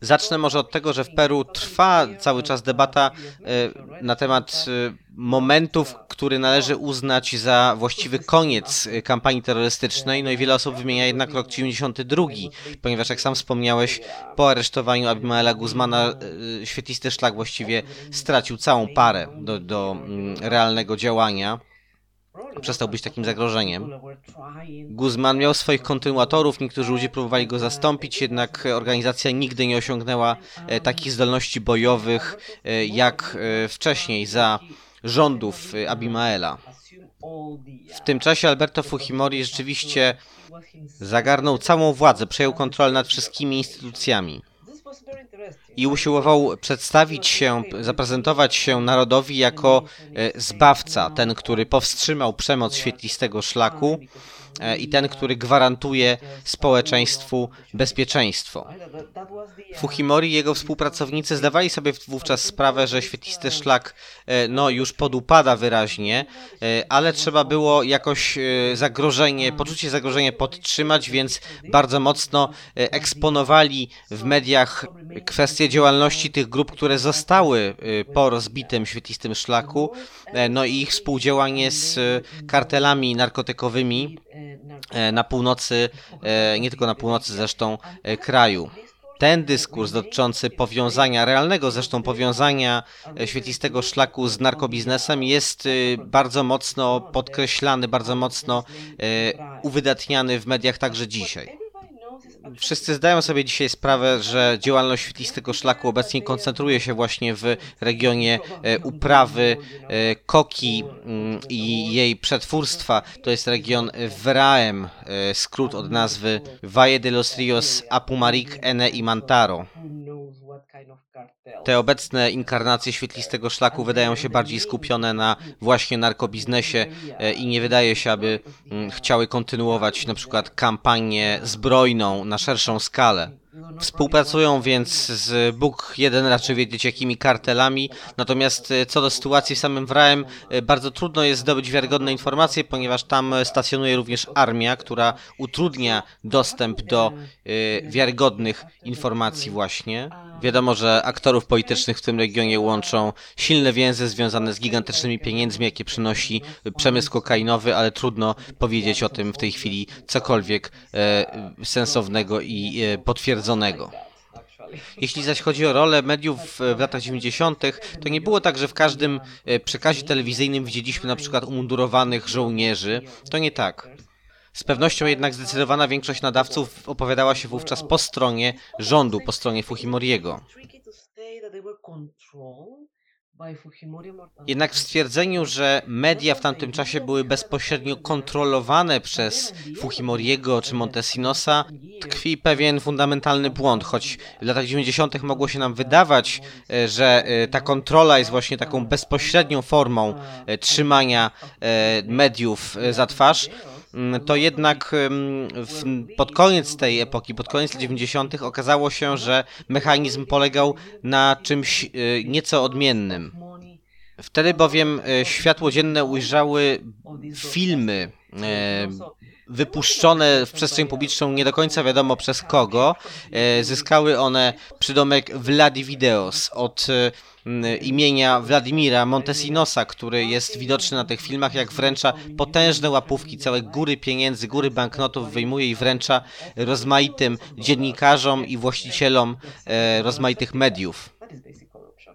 [0.00, 3.10] Zacznę może od tego, że w Peru trwa cały czas debata
[3.44, 10.22] e, na temat e, momentów, który należy uznać za właściwy koniec kampanii terrorystycznej.
[10.22, 12.26] No i wiele osób wymienia jednak rok 92,
[12.82, 14.00] ponieważ jak sam wspomniałeś,
[14.36, 16.14] po aresztowaniu Abimaela Guzmana
[16.64, 21.60] świetlisty szlak właściwie stracił całą parę do, do mm, realnego działania.
[22.60, 23.90] Przestał być takim zagrożeniem.
[24.84, 30.80] Guzman miał swoich kontynuatorów, niektórzy ludzie próbowali go zastąpić, jednak organizacja nigdy nie osiągnęła e,
[30.80, 34.58] takich zdolności bojowych e, jak e, wcześniej za
[35.04, 36.58] rządów Abimaela.
[37.94, 40.16] W tym czasie Alberto Fujimori rzeczywiście
[41.00, 44.42] zagarnął całą władzę, przejął kontrolę nad wszystkimi instytucjami
[45.76, 49.82] i usiłował przedstawić się, zaprezentować się narodowi jako
[50.14, 53.98] e, zbawca, ten, który powstrzymał przemoc świetlistego szlaku
[54.78, 58.68] i ten, który gwarantuje społeczeństwu bezpieczeństwo.
[59.76, 63.94] Fujimori i jego współpracownicy zdawali sobie wówczas sprawę, że świetlisty szlak
[64.26, 66.26] e, no, już podupada wyraźnie,
[66.62, 68.38] e, ale trzeba było jakoś
[68.74, 71.40] zagrożenie, poczucie zagrożenia podtrzymać, więc
[71.70, 74.86] bardzo mocno eksponowali w mediach
[75.26, 77.74] kwestie działalności tych grup, które zostały
[78.14, 79.92] po rozbitym świetlistym szlaku,
[80.50, 81.98] no i ich współdziałanie z
[82.46, 84.49] kartelami narkotykowymi E,
[85.12, 85.88] na północy,
[86.22, 88.70] e, nie tylko na północy zresztą e, kraju.
[89.18, 92.82] Ten dyskurs dotyczący powiązania, realnego zresztą powiązania
[93.24, 98.64] świetlistego szlaku z narkobiznesem jest bardzo mocno podkreślany, bardzo mocno
[99.62, 101.59] uwydatniany w mediach także dzisiaj.
[102.58, 108.38] Wszyscy zdają sobie dzisiaj sprawę, że działalność świetlistego szlaku obecnie koncentruje się właśnie w regionie
[108.62, 109.56] e, uprawy
[109.88, 113.02] e, koki mm, i jej przetwórstwa.
[113.22, 113.90] To jest region
[114.22, 119.66] Vraem, e, skrót od nazwy Valle de los Ríos Apumaric Ene y Mantaro.
[121.64, 126.86] Te obecne inkarnacje świetlistego szlaku wydają się bardziej skupione na właśnie narkobiznesie
[127.18, 128.40] e, i nie wydaje się, aby
[128.70, 133.30] mm, chciały kontynuować na przykład kampanię zbrojną na szerszą skalę.
[133.80, 139.58] Współpracują więc z Bóg jeden raczej wiedzieć jakimi kartelami, natomiast e, co do sytuacji w
[139.58, 145.14] samym Wraem, e, bardzo trudno jest zdobyć wiarygodne informacje, ponieważ tam stacjonuje również armia, która
[145.38, 147.12] utrudnia dostęp do
[147.82, 150.10] wiarygodnych informacji właśnie.
[150.42, 155.84] Wiadomo, że aktorów politycznych w tym regionie łączą silne więzy związane z gigantycznymi pieniędzmi, jakie
[155.84, 156.42] przynosi
[156.76, 162.98] przemysł kokainowy, ale trudno powiedzieć o tym w tej chwili cokolwiek e, sensownego i e,
[162.98, 163.90] potwierdzonego.
[165.00, 167.62] Jeśli zaś chodzi o rolę mediów w latach 90.,
[168.02, 173.02] to nie było tak, że w każdym e, przekazie telewizyjnym widzieliśmy na przykład umundurowanych żołnierzy.
[173.30, 173.88] To nie tak.
[174.52, 180.40] Z pewnością jednak zdecydowana większość nadawców opowiadała się wówczas po stronie rządu, po stronie Fujimoriego.
[184.46, 191.64] Jednak w stwierdzeniu, że media w tamtym czasie były bezpośrednio kontrolowane przez Fujimoriego czy Montesinosa,
[192.00, 195.22] tkwi pewien fundamentalny błąd, choć w latach 90.
[195.22, 196.40] mogło się nam wydawać,
[196.70, 200.14] e, że e, ta kontrola jest właśnie taką bezpośrednią formą
[200.46, 201.30] e, trzymania
[202.04, 203.50] mediów za twarz,
[204.26, 204.94] to jednak
[206.16, 208.42] pod koniec tej epoki, pod koniec lat 90.
[208.42, 213.32] okazało się, że mechanizm polegał na czymś y, nieco odmiennym.
[214.22, 216.80] Wtedy bowiem y, światło dzienne ujrzały
[217.34, 218.12] filmy
[218.42, 218.88] e,
[219.50, 222.96] wypuszczone w przestrzeń publiczną nie do końca wiadomo przez kogo.
[223.32, 226.86] E, zyskały one przydomek Vladivideos od
[227.80, 233.96] imienia Władimira Montesinosa, który jest widoczny na tych filmach, jak wręcza potężne łapówki, całe góry
[233.96, 236.20] pieniędzy, góry banknotów wyjmuje i wręcza
[236.56, 239.36] rozmaitym dziennikarzom i właścicielom
[239.66, 241.10] e, rozmaitych mediów.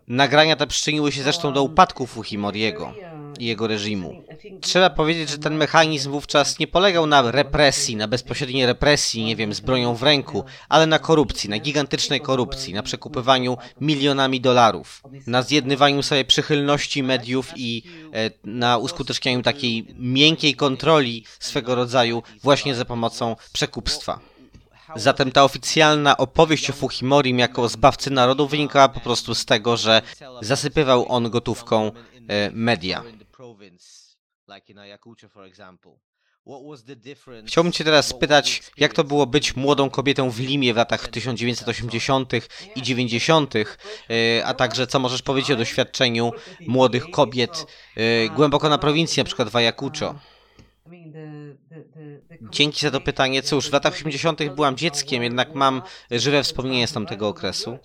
[0.08, 2.94] Nagrania te przyczyniły się zresztą do upadku Fujimoriego
[3.40, 4.24] i jego reżimu.
[4.62, 9.54] Trzeba powiedzieć, że ten mechanizm wówczas nie polegał na represji, na bezpośredniej represji, nie wiem,
[9.54, 15.42] z bronią w ręku, ale na korupcji, na gigantycznej korupcji, na przekupywaniu milionami dolarów, na
[15.42, 17.84] zjednywaniu sobie przychylności mediów i
[18.14, 24.20] e, na uskutecznianiu takiej miękkiej kontroli swego rodzaju właśnie za pomocą przekupstwa.
[24.96, 30.02] Zatem ta oficjalna opowieść o Fujimorim jako zbawcy narodu wynikała po prostu z tego, że
[30.42, 31.92] zasypywał on gotówką
[37.28, 37.48] e, media.
[37.48, 42.34] Chciałbym Cię teraz spytać, jak to było być młodą kobietą w Limie w latach 1980.
[42.76, 43.66] i 90., e,
[44.46, 46.32] a także co możesz powiedzieć o doświadczeniu
[46.68, 47.66] młodych kobiet
[47.96, 50.16] e, głęboko na prowincji, na przykład w Ayacucho.
[52.42, 53.42] Dzięki za to pytanie.
[53.42, 54.50] Cóż, w latach 80.
[54.56, 55.82] byłam dzieckiem, jednak mam
[56.12, 57.80] żywe wspomnienia z tamtego okresu.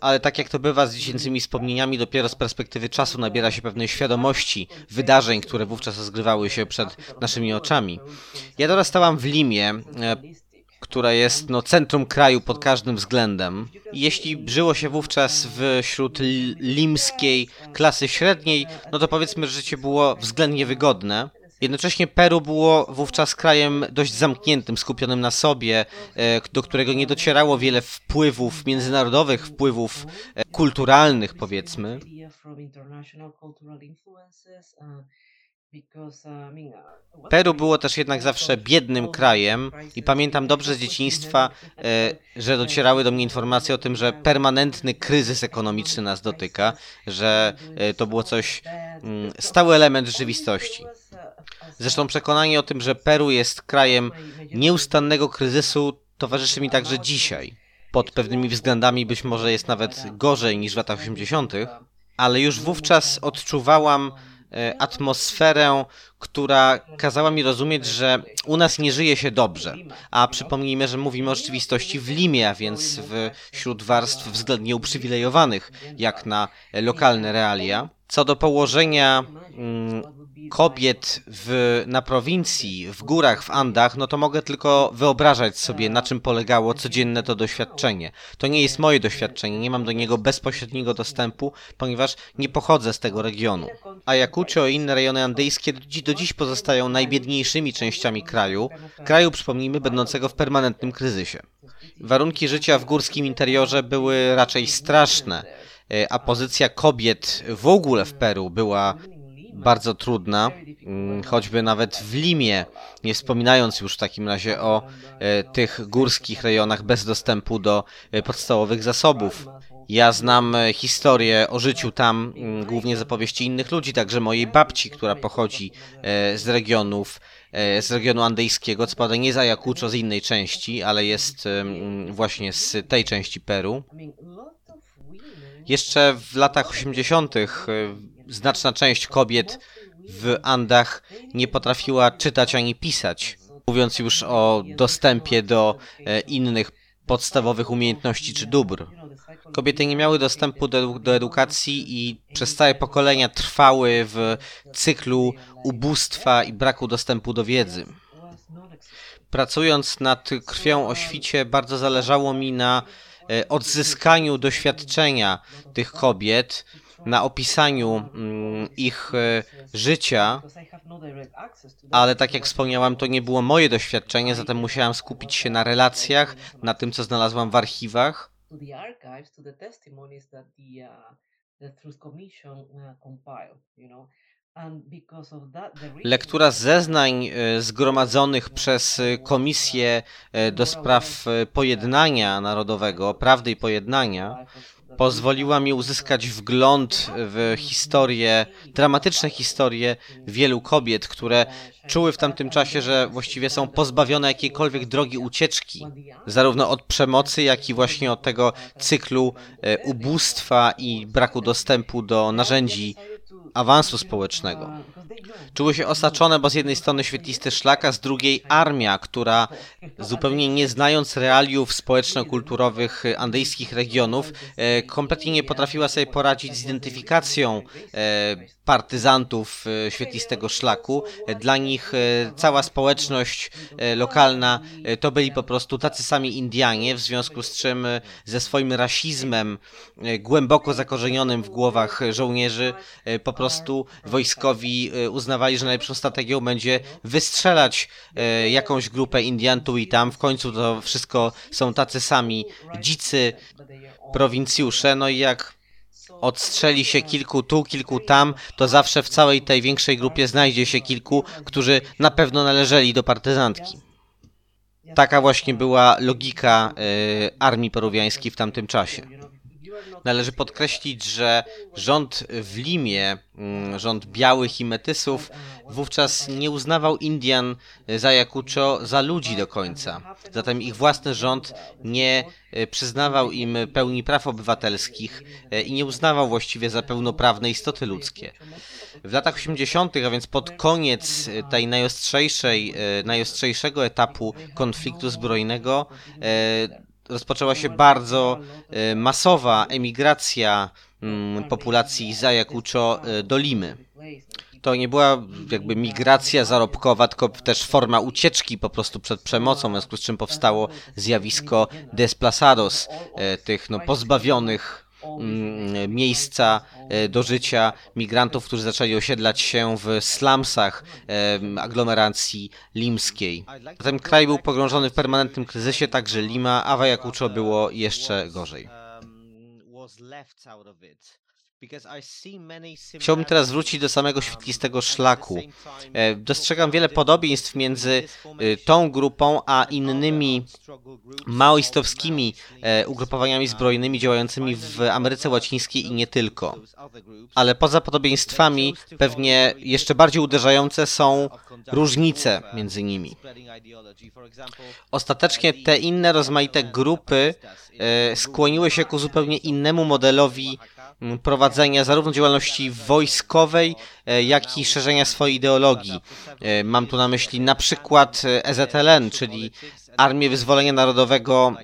[0.00, 3.88] Ale tak jak to bywa z dziecięcymi wspomnieniami, dopiero z perspektywy czasu nabiera się pewnej
[3.88, 8.00] świadomości wydarzeń, które wówczas rozgrywały się przed naszymi oczami.
[8.58, 9.70] Ja dorastałam w Limie,
[10.00, 10.16] e,
[10.80, 13.68] która jest no, centrum kraju pod każdym względem.
[13.92, 15.48] Jeśli żyło się wówczas
[15.82, 16.18] wśród
[16.60, 21.30] limskiej klasy średniej, no to powiedzmy, że życie było względnie wygodne.
[21.60, 25.86] Jednocześnie Peru było wówczas krajem dość zamkniętym, skupionym na sobie,
[26.16, 32.00] e, do którego nie docierało wiele wpływów międzynarodowych, wpływów e, kulturalnych, powiedzmy.
[37.30, 43.04] Peru było też jednak zawsze biednym krajem i pamiętam dobrze z dzieciństwa, e, że docierały
[43.04, 46.72] do mnie informacje o tym, że permanentny kryzys ekonomiczny nas dotyka,
[47.06, 47.56] że
[47.96, 48.62] to było coś,
[49.02, 50.84] mm, stały element rzeczywistości.
[51.78, 54.12] Zresztą przekonanie o tym, że Peru jest krajem
[54.54, 57.56] nieustannego kryzysu towarzyszy mi także dzisiaj.
[57.92, 61.52] Pod pewnymi względami być może jest nawet gorzej niż w latach 80.,
[62.16, 64.12] ale już wówczas odczuwałam
[64.52, 65.84] e, atmosferę,
[66.18, 69.74] która kazała mi rozumieć, że u nas nie żyje się dobrze.
[70.10, 73.00] A przypomnijmy, że mówimy o rzeczywistości w Limie, a więc
[73.52, 77.88] wśród warstw względnie uprzywilejowanych, jak na lokalne realia.
[78.08, 79.24] Co do położenia
[79.54, 80.02] mm,
[80.48, 86.02] kobiet w, na prowincji, w górach, w Andach, no to mogę tylko wyobrażać sobie, na
[86.02, 88.12] czym polegało codzienne to doświadczenie.
[88.38, 92.98] To nie jest moje doświadczenie, nie mam do niego bezpośredniego dostępu, ponieważ nie pochodzę z
[92.98, 93.66] tego regionu.
[94.06, 95.72] Ayacucho i inne rejony andyjskie
[96.04, 98.70] do dziś pozostają najbiedniejszymi częściami kraju,
[99.04, 101.42] kraju, przypomnijmy, będącego w permanentnym kryzysie.
[102.00, 105.44] Warunki życia w górskim interiorze były raczej straszne,
[105.90, 108.94] e, a pozycja kobiet w ogóle w Peru była
[109.58, 110.50] bardzo trudna,
[110.86, 112.66] mm, choćby nawet w Limie,
[113.04, 114.82] nie wspominając już w takim razie o
[115.18, 119.46] e, tych górskich rejonach bez dostępu do e, podstawowych zasobów.
[119.88, 124.46] Ja znam e, historię o życiu tam, mm, głównie z opowieści innych ludzi, także mojej
[124.46, 125.72] babci, która pochodzi
[126.36, 127.20] z regionów,
[127.80, 131.48] z regionu andyjskiego, co prawda nie z Ayacucho, z innej części, ale jest
[132.10, 133.82] właśnie z tej części Peru.
[135.68, 137.34] Jeszcze w latach 80.
[138.28, 139.58] znaczna część kobiet
[140.08, 141.02] w Andach
[141.34, 145.78] nie potrafiła czytać ani pisać, mówiąc już o dostępie do
[146.26, 146.70] innych
[147.06, 148.86] podstawowych umiejętności czy dóbr.
[149.52, 154.36] Kobiety nie miały dostępu do, do edukacji i przez całe pokolenia trwały w
[154.74, 155.32] cyklu
[155.64, 157.86] ubóstwa i braku dostępu do wiedzy.
[159.30, 163.07] Pracując nad krwią o świcie, bardzo zależało mi na e,
[163.48, 165.42] odzyskaniu doświadczenia
[165.74, 166.64] tych kobiet,
[167.06, 169.42] na opisaniu mm, ich e,
[169.74, 170.42] życia,
[171.90, 176.36] ale tak jak wspomniałam, to nie było moje doświadczenie, zatem musiałam skupić się na relacjach,
[176.62, 178.32] na tym, co znalazłam w archiwach.
[186.04, 190.02] Lektura zeznań e, zgromadzonych przez Komisję
[190.32, 194.46] e, do Spraw Pojednania Narodowego, Prawdy i Pojednania,
[194.96, 199.96] pozwoliła mi uzyskać wgląd w historię, dramatyczne historie
[200.26, 201.46] wielu kobiet, które
[201.86, 205.86] czuły w tamtym czasie, że właściwie są pozbawione jakiejkolwiek drogi ucieczki,
[206.26, 212.32] zarówno od przemocy, jak i właśnie od tego cyklu e, ubóstwa i braku dostępu do
[212.32, 212.94] narzędzi
[213.58, 214.70] awansu społecznego.
[215.54, 219.48] Czuły się osaczone, bo z jednej strony świetlisty szlak, a z drugiej armia, która
[219.98, 227.62] zupełnie nie znając realiów społeczno-kulturowych andyjskich regionów, e, kompletnie nie potrafiła sobie poradzić z identyfikacją
[227.94, 228.36] e,
[228.68, 231.04] partyzantów e, świetlistego szlaku.
[231.40, 231.92] Dla nich
[232.36, 233.50] cała społeczność
[233.96, 234.60] lokalna
[235.00, 237.86] to byli po prostu tacy sami Indianie, w związku z czym
[238.24, 239.58] ze swoim rasizmem
[240.18, 242.74] głęboko zakorzenionym w głowach żołnierzy
[243.24, 249.88] po prostu wojskowi uznawali, że najlepszą strategią będzie wystrzelać e, jakąś grupę Indian tu i
[249.88, 250.12] tam.
[250.12, 252.44] W końcu to wszystko są tacy sami
[252.80, 253.32] dzicy
[254.12, 254.94] prowincjusze.
[254.94, 255.57] No i jak
[256.20, 260.80] odstrzeli się kilku tu, kilku tam, to zawsze w całej tej większej grupie znajdzie się
[260.80, 263.78] kilku, którzy na pewno należeli do partyzantki.
[264.94, 269.17] Taka właśnie była logika y, armii peruwiańskiej w tamtym czasie.
[270.04, 271.44] Należy podkreślić, że
[271.74, 275.30] rząd w Limie, mm, rząd białych i metysów,
[275.68, 277.56] wówczas nie uznawał Indian
[277.88, 280.14] z Ayacucho za ludzi do końca.
[280.32, 281.54] Zatem ich własny rząd
[281.84, 287.86] nie e, przyznawał im pełni praw obywatelskich e, i nie uznawał właściwie za pełnoprawne istoty
[287.86, 288.32] ludzkie.
[289.04, 295.86] W latach 80., a więc pod koniec tej najostrzejszej, e, najostrzejszego etapu konfliktu zbrojnego,
[297.08, 298.38] rozpoczęła się bardzo
[298.70, 300.70] e, masowa emigracja
[301.02, 303.76] mm, populacji z Ayacucho e, do Limy.
[304.62, 309.72] To nie była jakby migracja zarobkowa, tylko też forma ucieczki po prostu przed przemocą, w
[309.72, 314.87] związku z czym powstało zjawisko desplazados, e, tych no, pozbawionych
[315.88, 320.84] miejsca e, do życia migrantów, którzy zaczęli osiedlać się w slumsach
[321.58, 323.44] aglomeracji limskiej.
[323.78, 328.68] Zatem kraj był pogrążony w permanentnym kryzysie, także Lima, a w Ayacucho było jeszcze gorzej.
[332.98, 335.42] Chciałbym teraz wrócić do samego świetlistego szlaku.
[335.92, 340.44] E, dostrzegam wiele podobieństw między e, tą grupą a innymi
[341.26, 346.60] maoistowskimi e, ugrupowaniami zbrojnymi działającymi w Ameryce Łacińskiej i nie tylko.
[347.34, 351.28] Ale poza podobieństwami pewnie jeszcze bardziej uderzające są
[351.66, 353.16] różnice między nimi.
[354.90, 357.34] Ostatecznie te inne rozmaite grupy
[358.14, 360.58] skłoniły się ku zupełnie innemu modelowi
[361.22, 363.76] prowadzenia zarówno działalności wojskowej,
[364.06, 366.00] e, jak i szerzenia swojej ideologii.
[366.40, 369.50] E, mam tu na myśli na przykład EZLN, czyli
[369.96, 371.54] Armię Wyzwolenia Narodowego,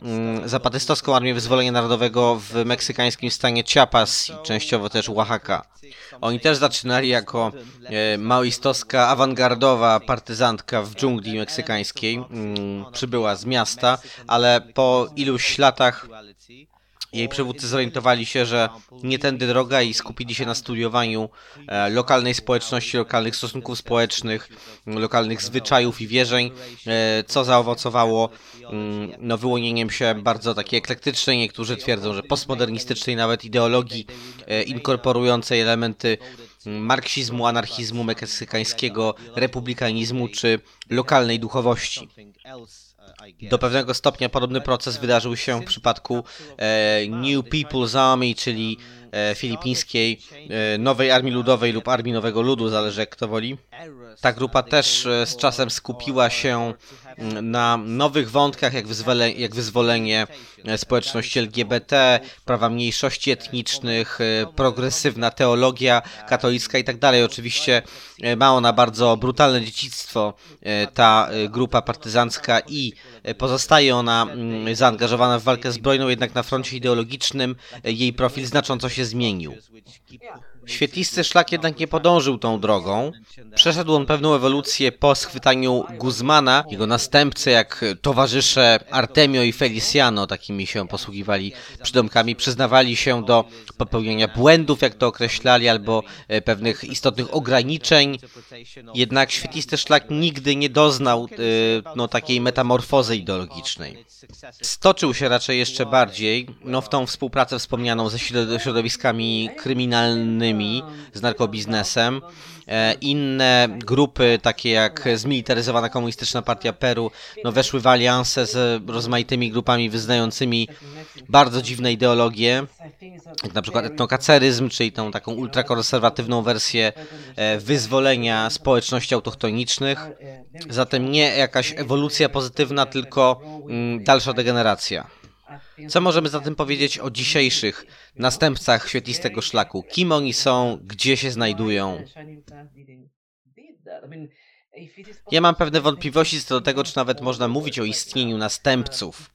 [0.45, 5.63] zapatystowską Armię Wyzwolenia Narodowego w meksykańskim stanie Chiapas i częściowo też Oaxaca.
[6.21, 7.53] Oni też zaczynali jako
[7.85, 12.25] e, maoistowska, awangardowa partyzantka w dżungli meksykańskiej.
[12.93, 16.07] Przybyła z miasta, ale po iluś latach
[17.15, 18.69] jej przywódcy zorientowali się, że
[19.03, 21.29] nie tędy droga i skupili się na studiowaniu
[21.69, 24.49] e, lokalnej społeczności, lokalnych stosunków społecznych,
[24.87, 26.51] lokalnych zwyczajów i wierzeń,
[26.87, 28.31] e, co zaowocowało
[28.63, 34.07] mm, no, wyłonieniem się bardzo takiej eklektycznej, niektórzy twierdzą, że postmodernistycznej nawet ideologii
[34.47, 36.19] e, inkorporującej elementy
[36.67, 40.61] mm, marksizmu, anarchizmu meksykańskiego, republikanizmu czy
[40.91, 42.09] lokalnej duchowości.
[43.51, 46.25] Do pewnego stopnia podobny proces wydarzył się w przypadku
[46.57, 48.79] e, New People's Army, czyli
[49.13, 50.21] e, filipińskiej
[50.75, 53.57] e, Nowej Armii Ludowej lub Armii Nowego Ludu, zależy jak kto woli.
[54.21, 56.75] Ta grupa też z czasem skupiła się
[57.43, 58.87] na nowych wątkach, jak,
[59.37, 60.27] jak wyzwolenie
[60.65, 67.25] e, społeczności LGBT, prawa mniejszości etnicznych, e, progresywna teologia katolicka i tak dalej.
[67.25, 67.83] Oczywiście
[68.23, 70.35] e, ma ona bardzo brutalne dziedzictwo,
[70.95, 72.93] ta grupa partyzancka i
[73.39, 79.05] pozostaje ona mm, zaangażowana w walkę zbrojną, jednak na froncie ideologicznym jej profil znacząco się
[79.05, 79.55] zmienił.
[80.67, 83.13] Świetlisty szlak jednak nie podążył tą drogą.
[83.55, 86.65] Przeszedł on pewną ewolucję po schwytaniu Guzmana.
[86.71, 91.53] Jego następcy, jak towarzysze Artemio i Feliciano, takimi się posługiwali
[91.83, 93.45] przydomkami, przyznawali się do
[93.77, 98.19] popełniania błędów, jak to określali, albo e, pewnych istotnych ograniczeń.
[98.95, 101.37] Jednak świetlisty szlak nigdy nie doznał e,
[101.97, 104.05] no, takiej metamorfozy ideologicznej.
[104.63, 110.54] Stoczył się raczej jeszcze bardziej no, w tą współpracę wspomnianą ze środ- środowiskami kryminalnymi,
[111.13, 112.21] z narkobiznesem.
[112.69, 117.11] E, Inne grupy, takie jak zmilitaryzowana komunistyczna partia Peru,
[117.45, 120.69] no, weszły w alianse z rozmaitymi grupami wyznającymi
[121.29, 122.67] bardzo dziwne ideologie,
[123.45, 126.93] jak na przykład etnokaceryzm, czyli tą taką ultrakonserwatywną wersję
[127.37, 129.99] e, wyzwolenia społeczności autochtonicznych.
[130.71, 135.24] Zatem nie jakaś ewolucja pozytywna, tylko mm, dalsza degeneracja.
[135.89, 137.87] Co możemy zatem powiedzieć o dzisiejszych
[138.17, 139.83] następcach świetlistego szlaku?
[139.83, 142.05] Kim oni są, gdzie się znajdują?
[145.31, 149.34] Ja mam pewne wątpliwości co do tego, czy nawet można mówić o istnieniu następców.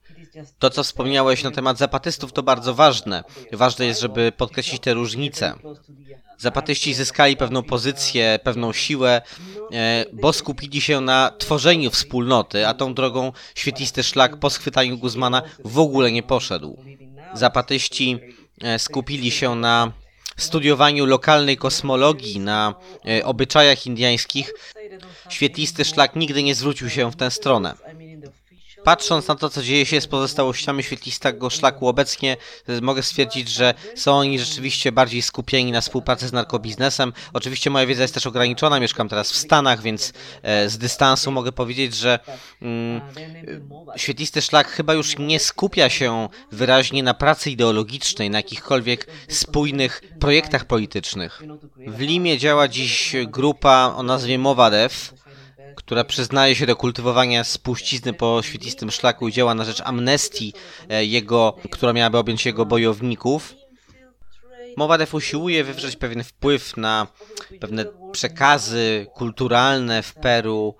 [0.60, 3.24] To, co wspomniałeś na temat zapatystów, to bardzo ważne.
[3.52, 5.54] Ważne jest, żeby podkreślić te różnice.
[6.38, 9.22] Zapatyści zyskali pewną pozycję, pewną siłę,
[9.72, 15.42] e, bo skupili się na tworzeniu wspólnoty, a tą drogą świetlisty szlak po schwytaniu Guzmana
[15.66, 16.84] w ogóle nie poszedł.
[17.34, 18.20] Zapatyści
[18.62, 19.92] e, skupili się na
[20.38, 22.76] studiowaniu lokalnej kosmologii, na
[23.08, 24.54] e, obyczajach indyjskich.
[25.30, 27.74] Świetlisty szlak nigdy nie zwrócił się w tę stronę.
[28.84, 32.38] Patrząc na to, co dzieje się z pozostałościami świetlistego szlaku obecnie,
[32.82, 37.14] mogę stwierdzić, że są oni rzeczywiście bardziej skupieni na współpracy z narkobiznesem.
[37.34, 40.14] Oczywiście moja wiedza jest też ograniczona, mieszkam teraz w Stanach, więc
[40.44, 42.20] e, z dystansu mogę powiedzieć, że
[42.62, 43.02] mm,
[43.96, 50.66] świetlisty szlak chyba już nie skupia się wyraźnie na pracy ideologicznej, na jakichkolwiek spójnych projektach
[50.66, 51.44] politycznych.
[51.88, 55.14] W Limie działa dziś grupa o nazwie Mowadev,
[55.76, 60.53] która przyznaje się do kultywowania spuścizny po świetlistym szlaku i działa na rzecz amnestii,
[60.89, 63.55] e, jego, która miałaby objąć jego bojowników.
[64.78, 67.07] Mowadew usiłuje wywrzeć pewien wpływ na
[67.59, 70.76] pewne przekazy kulturalne w Peru,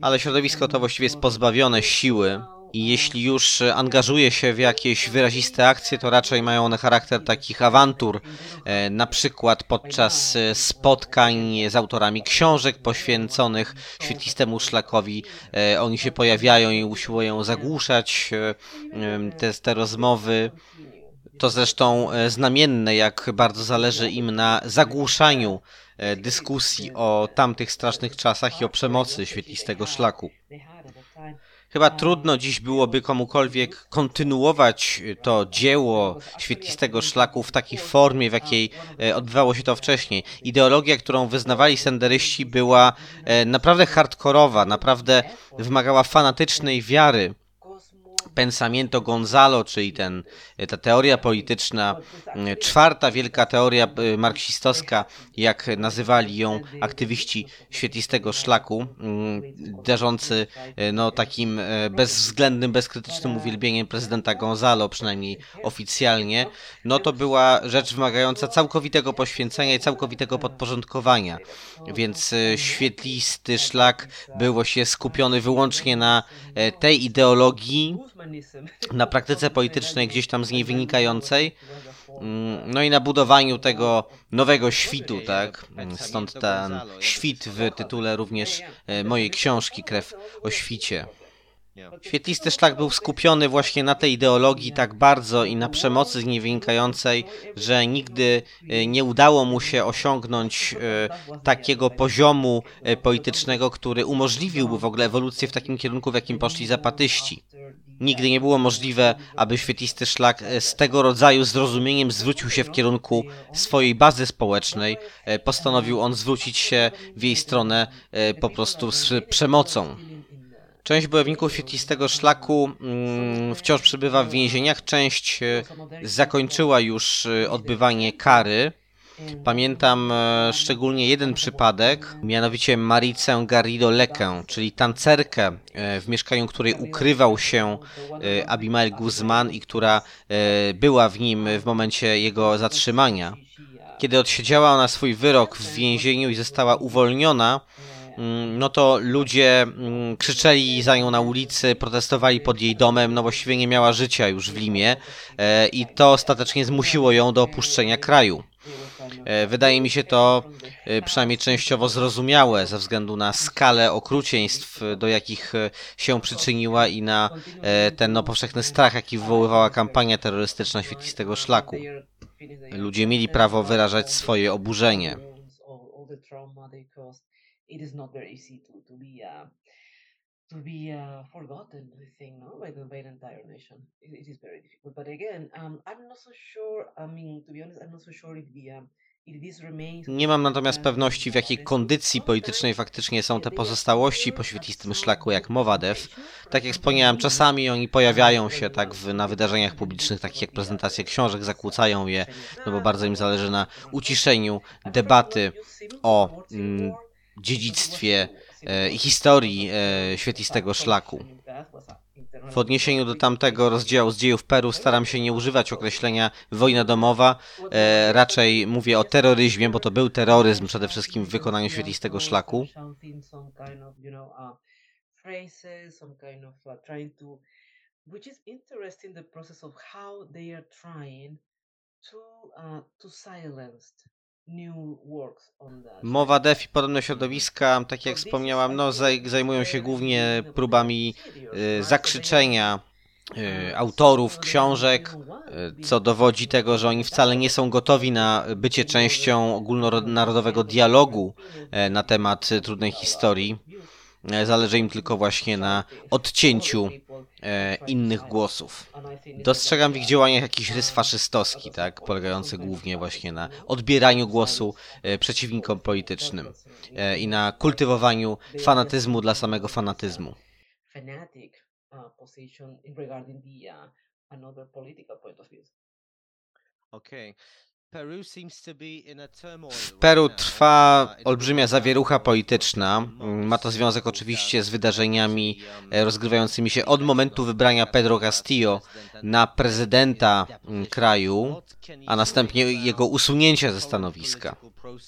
[0.00, 2.42] ale środowisko to właściwie jest pozbawione siły.
[2.72, 7.62] I jeśli już angażuje się w jakieś wyraziste akcje, to raczej mają one charakter takich
[7.62, 8.20] awantur,
[8.64, 15.24] e, na przykład podczas e, spotkań z autorami książek poświęconych świetlistemu szlakowi.
[15.56, 18.30] E, oni się pojawiają i usiłują zagłuszać
[19.38, 20.50] te, te rozmowy.
[21.38, 25.60] To zresztą znamienne, jak bardzo zależy im na zagłuszaniu
[26.16, 30.30] dyskusji o tamtych strasznych czasach i o przemocy świetlistego szlaku.
[31.72, 38.70] Chyba trudno dziś byłoby komukolwiek kontynuować to dzieło świetlistego szlaku w takiej formie, w jakiej
[39.00, 40.24] e, odbywało się to wcześniej.
[40.42, 42.92] Ideologia, którą wyznawali senderyści była
[43.24, 45.22] e, naprawdę hardkorowa, naprawdę
[45.58, 47.34] wymagała fanatycznej wiary
[48.34, 50.22] Pensamiento Gonzalo, czyli ten,
[50.68, 51.96] ta teoria polityczna,
[52.60, 55.04] czwarta wielka teoria y, marksistowska,
[55.36, 59.42] jak nazywali ją aktywiści świetlistego szlaku, mm,
[59.84, 60.46] darzący
[60.92, 61.60] no, takim
[61.90, 66.46] bezwzględnym, bezkrytycznym uwielbieniem prezydenta Gonzalo, przynajmniej oficjalnie,
[66.84, 71.38] no to była rzecz wymagająca całkowitego poświęcenia i całkowitego podporządkowania.
[71.94, 74.08] Więc świetlisty szlak
[74.38, 76.22] był właśnie skupiony wyłącznie na
[76.78, 77.96] tej ideologii,
[78.92, 81.54] na praktyce politycznej gdzieś tam z niej wynikającej,
[82.08, 85.66] mm, no i na budowaniu tego nowego świtu, tak?
[85.96, 91.06] Stąd ten świt w tytule również e, mojej książki Krew o świcie.
[92.02, 96.40] Świetlisty szlak był skupiony właśnie na tej ideologii tak bardzo i na przemocy z niej
[96.40, 97.24] wynikającej,
[97.56, 102.62] że nigdy e, nie udało mu się osiągnąć e, takiego poziomu
[103.02, 107.44] politycznego, który umożliwiłby w ogóle ewolucję w takim kierunku, w jakim poszli zapatyści.
[108.02, 112.70] Nigdy nie było możliwe, aby świetlisty szlak e, z tego rodzaju zrozumieniem zwrócił się w
[112.70, 114.96] kierunku swojej bazy społecznej.
[115.24, 119.96] E, postanowił on zwrócić się w jej stronę e, po prostu z przemocą.
[120.82, 125.40] Część bojowników świetlistego szlaku mm, wciąż przebywa w więzieniach, część
[126.02, 128.72] zakończyła już odbywanie kary.
[129.44, 136.74] Pamiętam e, szczególnie jeden przypadek, mianowicie Maricę Garrido Lekę, czyli tancerkę, e, w mieszkaniu której
[136.74, 137.78] ukrywał się
[138.40, 140.02] e, Abimael Guzman i która
[140.74, 143.36] była w nim w momencie jego zatrzymania.
[143.98, 147.60] Kiedy odsiedziała ona swój wyrok w więzieniu i została uwolniona,
[148.18, 153.22] mm, no to ludzie mm, krzyczeli za nią na ulicy, protestowali pod jej domem, no
[153.22, 154.96] właściwie nie miała życia już w Limie
[155.72, 158.42] i to ostatecznie zmusiło ją do opuszczenia kraju.
[159.24, 160.44] E, Wydaje mi się to
[160.84, 167.02] e, przynajmniej częściowo zrozumiałe ze względu na skalę okrucieństw, do jakich e, się przyczyniła i
[167.02, 167.30] na
[167.96, 171.76] ten no, powszechny strach, jaki wywoływała kampania terrorystyczna świetlistego szlaku.
[172.72, 175.16] Ludzie mieli prawo wyrażać swoje oburzenie.
[180.52, 183.78] To, be uh, uh, forgotten, I think, no, by the, by the entire nation.
[184.00, 184.94] It, it is very difficult.
[184.94, 186.80] But again, um, I'm not so sure.
[186.96, 188.88] I mean, to be honest, I'm not so sure if the um.
[190.08, 195.30] Nie mam natomiast pewności, w jakiej kondycji politycznej faktycznie są te pozostałości po świetlistym szlaku,
[195.30, 196.08] jak Mowadew.
[196.50, 201.04] Tak jak wspomniałem, czasami oni pojawiają się tak w, na wydarzeniach publicznych, takich jak prezentacje
[201.04, 202.26] książek, zakłócają je,
[202.66, 205.52] no bo bardzo im zależy na uciszeniu debaty
[206.02, 206.92] o mm,
[207.40, 208.28] dziedzictwie
[208.66, 211.24] e, i historii e, świetlistego szlaku.
[212.50, 217.38] W odniesieniu do tamtego rozdziału z dziejów Peru staram się nie używać określenia wojna domowa,
[217.70, 222.66] e, raczej mówię o terroryzmie, bo to był terroryzm przede wszystkim w wykonaniu świetlistego szlaku.
[228.06, 231.38] which is interesting the process of how they are trying
[232.10, 232.18] to
[232.58, 233.92] uh, to silence
[236.02, 241.14] Mowa DEF i podobne środowiska, tak jak wspomniałam, no, zaj- zajmują się głównie próbami
[241.78, 242.80] e, zakrzyczenia
[243.36, 245.16] e, autorów książek,
[245.80, 251.34] e, co dowodzi tego, że oni wcale nie są gotowi na bycie częścią ogólnonarodowego dialogu
[251.70, 253.58] e, na temat trudnej historii.
[254.30, 256.88] E, Zależy im tylko właśnie na odcięciu
[257.42, 258.92] e, innych głosów.
[259.38, 265.18] Dostrzegam w ich działaniach jakiś rys faszystowski, tak, polegający głównie właśnie na odbieraniu głosu e,
[265.18, 266.52] przeciwnikom politycznym
[266.96, 270.34] e, i na kultywowaniu fanatyzmu dla samego fanatyzmu.
[277.10, 277.34] uh,
[279.70, 283.08] W Peru trwa olbrzymia zawierucha polityczna.
[283.20, 285.58] Ma to związek oczywiście z wydarzeniami
[285.90, 288.80] e, rozgrywającymi się od momentu wybrania Pedro Castillo
[289.22, 291.62] na prezydenta mm, kraju,
[292.06, 294.56] a następnie jego usunięcia ze stanowiska.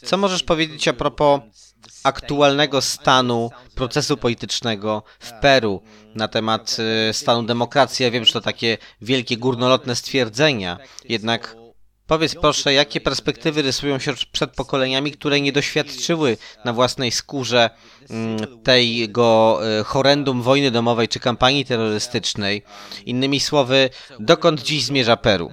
[0.05, 1.41] Co możesz powiedzieć a propos
[2.03, 5.83] aktualnego stanu procesu politycznego w Peru
[6.15, 6.77] na temat
[7.09, 8.05] e, stanu demokracji?
[8.05, 10.79] Ja wiem, że to takie wielkie górnolotne stwierdzenia,
[11.09, 11.57] jednak
[12.07, 17.71] Powiedz proszę, jakie perspektywy rysują się przed pokoleniami, które nie doświadczyły na własnej skórze
[18.11, 22.63] mm, tego e, horrendum wojny domowej czy kampanii terrorystycznej?
[23.07, 23.91] Innymi słowy,
[24.21, 25.53] dokąd dziś zmierza Peru?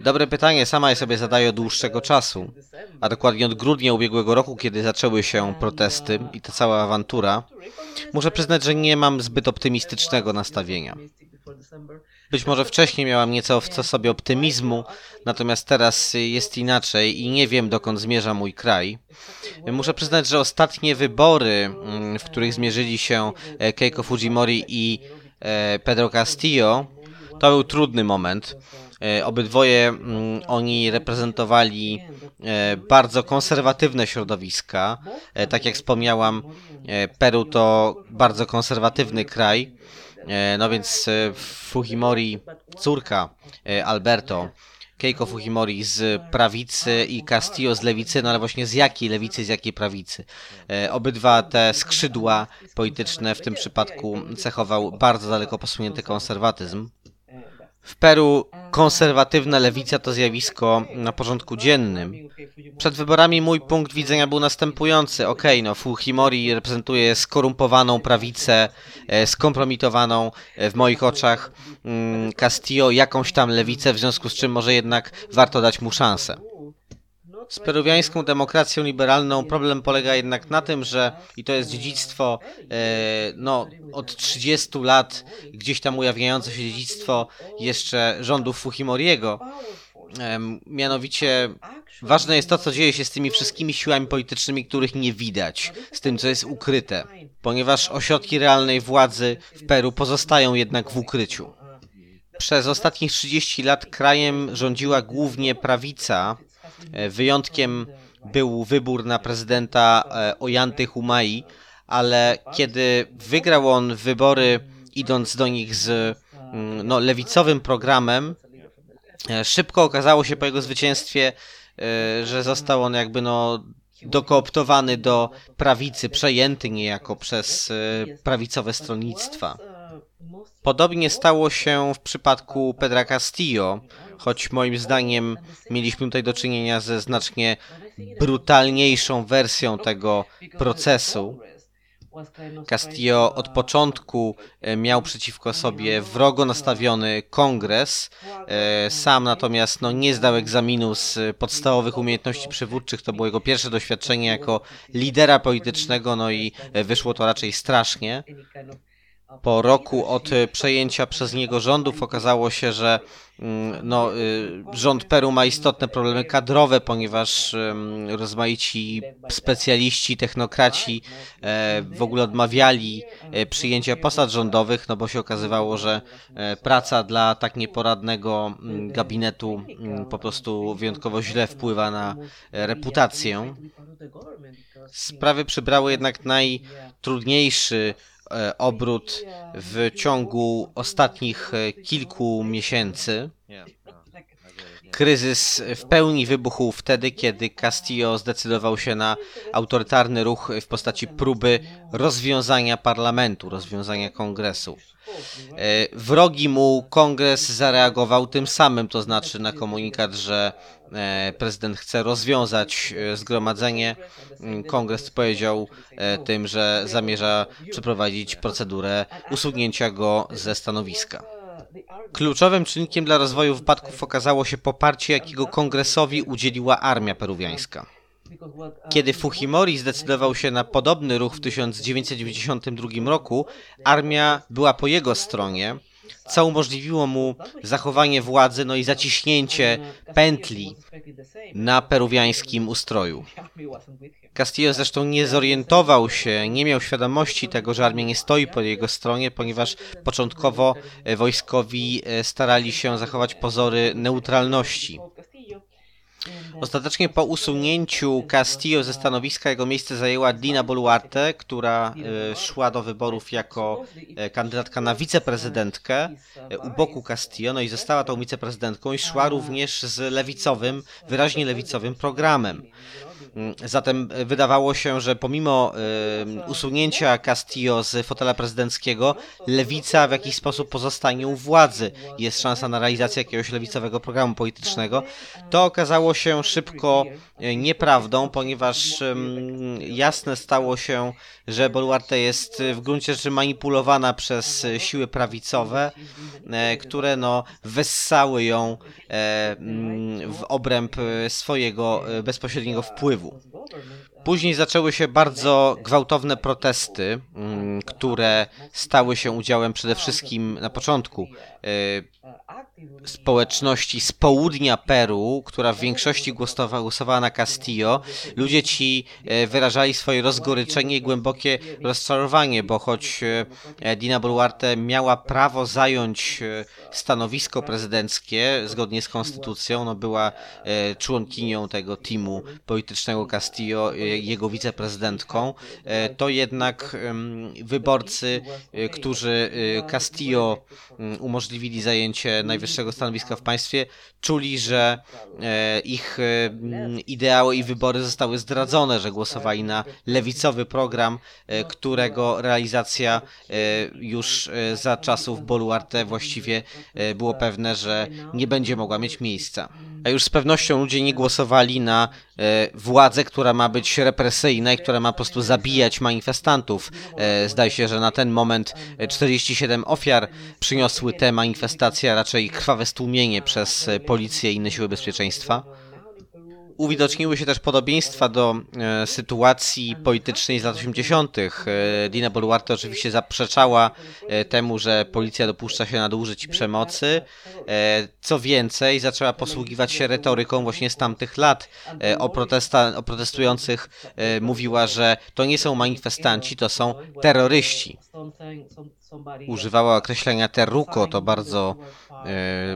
[0.00, 2.52] Dobre pytanie, sama je sobie zadaję od dłuższego czasu,
[3.00, 7.42] a dokładnie od grudnia ubiegłego roku, kiedy zaczęły się protesty i ta cała awantura.
[8.12, 10.96] Muszę przyznać, że nie mam zbyt optymistycznego nastawienia.
[12.30, 14.84] Być może wcześniej miałam nieco w co sobie optymizmu,
[15.26, 18.98] natomiast teraz jest inaczej i nie wiem dokąd zmierza mój kraj.
[19.72, 24.98] Muszę przyznać, że ostatnie wybory, mm, w których zmierzyli się e, Keiko Fujimori i
[25.40, 26.86] e, Pedro Castillo,
[27.40, 28.56] to był trudny moment.
[29.02, 32.00] E, Obydwoje mm, oni reprezentowali
[32.88, 34.98] bardzo konserwatywne środowiska.
[35.48, 36.42] Tak jak wspomniałam,
[37.18, 39.72] Peru to bardzo konserwatywny kraj.
[40.28, 42.38] E, No więc e, Fujimori,
[42.78, 43.28] córka
[43.66, 44.48] e, Alberto,
[44.98, 49.48] Keiko Fujimori z prawicy i Castillo z lewicy, no ale właśnie z jakiej lewicy, z
[49.48, 50.24] jakiej prawicy.
[50.90, 56.88] Obydwa te skrzydła polityczne w tym przypadku cechował bardzo daleko posunięty konserwatyzm.
[57.84, 62.28] W Peru konserwatywna lewica to zjawisko na porządku dziennym.
[62.78, 65.28] Przed wyborami mój punkt widzenia był następujący.
[65.28, 68.68] Okej, no Fujimori reprezentuje skorumpowaną prawicę,
[69.08, 71.52] e, skompromitowaną e, w moich oczach
[71.84, 76.36] mm, Castillo jakąś tam lewicę, w związku z czym może jednak warto dać mu szansę.
[77.48, 82.38] Z peruwiańską demokracją liberalną problem polega jednak na tym, że i to jest dziedzictwo
[82.70, 87.28] e, no, od 30 lat, gdzieś tam ujawniające się dziedzictwo
[87.60, 89.40] jeszcze rządów Fujimoriego,
[90.66, 91.54] Mianowicie
[92.02, 96.00] ważne jest to, co dzieje się z tymi wszystkimi siłami politycznymi, których nie widać, z
[96.00, 97.04] tym, co jest ukryte,
[97.42, 101.52] ponieważ ośrodki realnej władzy w Peru pozostają jednak w ukryciu.
[102.38, 106.36] Przez ostatnich 30 lat krajem rządziła głównie prawica.
[106.92, 107.86] E, wyjątkiem
[108.32, 111.44] był wybór na prezydenta e, Ojanty Humai,
[111.86, 114.60] ale kiedy wygrał on wybory,
[114.94, 116.18] idąc do nich z
[116.52, 118.34] mm, no, lewicowym programem,
[119.30, 121.32] e, szybko okazało się po jego zwycięstwie,
[122.24, 123.64] że został on jakby no
[124.02, 127.72] dokooptowany do prawicy, przejęty niejako przez
[128.22, 129.58] prawicowe stronnictwa.
[130.62, 133.80] Podobnie stało się w przypadku Pedra Castillo,
[134.18, 135.36] choć moim zdaniem
[135.70, 137.56] mieliśmy tutaj do czynienia ze znacznie
[138.20, 140.24] brutalniejszą wersją tego
[140.58, 141.40] procesu.
[142.66, 148.10] Castillo od początku e, miał przeciwko sobie wrogo nastawiony kongres.
[148.46, 153.02] E, sam natomiast no, nie zdał egzaminu z podstawowych umiejętności przywódczych.
[153.02, 154.60] To było jego pierwsze doświadczenie jako
[154.94, 158.24] lidera politycznego, no i e, wyszło to raczej strasznie.
[159.42, 163.00] Po roku od przejęcia przez niego rządów okazało się, że
[163.38, 167.56] mm, no, y, rząd Peru ma istotne problemy kadrowe, ponieważ
[168.08, 171.02] rozmaici specjaliści, technokraci
[171.42, 176.00] e, w ogóle odmawiali e, przyjęcia posad rządowych, no bo się okazywało, że
[176.34, 182.16] e, praca dla tak nieporadnego mm, gabinetu mm, po prostu wyjątkowo źle wpływa na
[182.52, 183.54] reputację.
[184.92, 188.13] Sprawy przybrały jednak najtrudniejszy E,
[188.58, 193.30] obrót w ciągu ostatnich e, kilku miesięcy.
[194.96, 199.16] Kryzys w pełni wybuchł wtedy, kiedy Castillo zdecydował się na
[199.52, 201.60] autorytarny ruch w postaci próby
[201.92, 204.76] rozwiązania parlamentu, rozwiązania kongresu.
[205.58, 210.52] E, wrogi mu kongres zareagował tym samym, to znaczy na komunikat, że
[210.92, 213.96] e, prezydent chce rozwiązać e, zgromadzenie.
[214.40, 215.68] Mm, kongres powiedział
[216.24, 221.33] tym, że zamierza przeprowadzić procedurę usunięcia go ze stanowiska.
[222.12, 227.86] Kluczowym czynnikiem dla rozwoju wypadków okazało się poparcie, jakiego kongresowi udzieliła armia peruwiańska.
[228.90, 233.46] Kiedy Fujimori zdecydował się na podobny ruch w 1992 roku,
[233.84, 235.76] armia była po jego stronie,
[236.28, 239.78] co umożliwiło mu zachowanie władzy, no i zaciśnięcie
[240.14, 240.76] pętli
[241.54, 243.24] na peruwiańskim ustroju.
[244.34, 248.88] Castillo zresztą nie zorientował się, nie miał świadomości tego, że armia nie stoi po jego
[248.88, 250.74] stronie, ponieważ początkowo
[251.16, 255.00] wojskowi starali się zachować pozory neutralności.
[256.60, 261.94] Ostatecznie po usunięciu Castillo ze stanowiska jego miejsce zajęła Dina Boluarte, która
[262.32, 263.84] e, szła do wyborów jako
[264.16, 266.08] e, kandydatka na wiceprezydentkę
[266.50, 271.46] e, u boku Castillo, no i została tą wiceprezydentką i szła również z lewicowym, wyraźnie
[271.46, 272.62] lewicowym programem.
[273.36, 275.72] Mm, zatem wydawało się, że pomimo
[276.46, 279.16] usunięcia Castillo z fotela prezydenckiego,
[279.46, 281.92] lewica w jakiś sposób pozostanie u władzy.
[282.18, 285.02] Jest szansa na realizację jakiegoś lewicowego programu politycznego.
[285.50, 287.04] To okazało się szybko
[287.38, 289.02] e, nieprawdą, ponieważ
[289.80, 291.12] jasne stało się,
[291.48, 295.92] że Boluarte jest w gruncie rzeczy manipulowana przez siły prawicowe,
[296.80, 298.76] które no, wessały ją
[300.28, 300.96] w obręb
[301.28, 303.40] swojego bezpośredniego wpływu.
[304.24, 311.28] Później zaczęły się bardzo gwałtowne protesty, mm, które stały się udziałem przede wszystkim na początku
[311.64, 311.68] e,
[313.04, 318.00] społeczności z południa Peru, która w większości głosowała, głosowała na Castillo.
[318.36, 323.20] Ludzie ci e, wyrażali swoje rozgoryczenie i głębokie rozczarowanie, bo choć
[323.82, 326.40] e, Dina Boluarte miała prawo zająć
[326.90, 330.32] stanowisko prezydenckie zgodnie z konstytucją, no była
[330.98, 335.54] członkinią tego teamu politycznego Castillo, jego wiceprezydentką,
[336.16, 336.96] to jednak
[337.64, 338.40] wyborcy,
[338.92, 339.50] którzy
[339.90, 340.64] Castillo
[341.20, 343.86] umożliwili zajęcie najwyższego stanowiska w państwie,
[344.24, 344.98] czuli, że
[345.42, 346.50] e, ich e,
[347.06, 353.22] ideały i wybory zostały zdradzone, że głosowali na lewicowy program, e, którego realizacja
[353.94, 356.62] już za czasów Boluarte właściwie
[357.14, 359.68] było pewne, że nie będzie mogła mieć miejsca.
[360.04, 362.08] A już z pewnością ludzie nie głosowali na
[362.74, 366.92] władzę, która ma być represyjna i która ma po prostu zabijać manifestantów.
[367.46, 368.74] Zdaje się, że na ten moment
[369.08, 370.28] 47 ofiar
[370.60, 375.62] przyniosły te manifestacje, a raczej krwawe stłumienie przez policję i inne siły bezpieczeństwa.
[376.76, 378.56] Uwidoczniły się też podobieństwa do
[379.02, 381.38] e, sytuacji politycznej z lat 80.
[381.38, 381.50] E,
[382.10, 383.90] Dina Boluarte oczywiście zaprzeczała
[384.28, 387.22] e, temu, że policja dopuszcza się nadużyć i przemocy.
[387.68, 391.68] E, co więcej, zaczęła posługiwać się retoryką właśnie z tamtych lat.
[392.02, 397.98] E, o, protesta, o protestujących e, mówiła, że to nie są manifestanci, to są terroryści.
[399.48, 401.76] Używała określenia terruco, to bardzo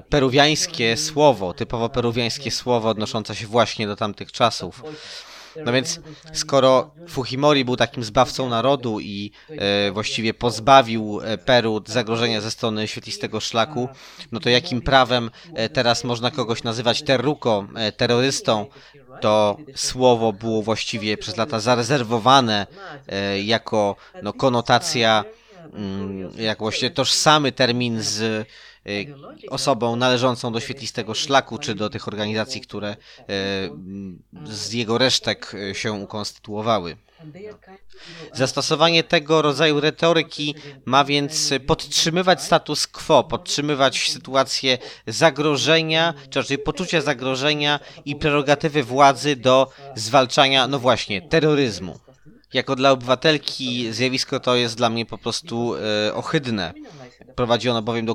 [0.08, 4.82] peruwiańskie słowo, typowo peruwiańskie słowo odnoszące się właśnie do tamtych czasów.
[5.64, 6.00] No więc
[6.32, 12.88] skoro Fujimori był takim zbawcą narodu i e, właściwie pozbawił e, Peru zagrożenia ze strony
[12.88, 13.88] świetlistego szlaku,
[14.32, 18.66] no to jakim prawem e, teraz można kogoś nazywać terruco, e, terrorystą?
[19.20, 22.66] To słowo było właściwie przez lata zarezerwowane
[23.08, 25.24] e, jako no, konotacja,
[25.72, 28.67] mm, jak właśnie tożsamy termin z e,
[29.50, 32.96] osobą należącą do świetlistego szlaku, czy do tych organizacji, które e,
[34.44, 36.96] z jego resztek e, się ukonstytuowały.
[38.32, 47.00] Zastosowanie tego rodzaju retoryki ma więc podtrzymywać status quo, podtrzymywać sytuację zagrożenia, czy raczej poczucia
[47.00, 51.98] zagrożenia i prerogatywy władzy do zwalczania, no właśnie, terroryzmu.
[52.52, 56.72] Jako dla obywatelki zjawisko to jest dla mnie po prostu e, ohydne.
[57.34, 58.14] Prowadzi bowiem do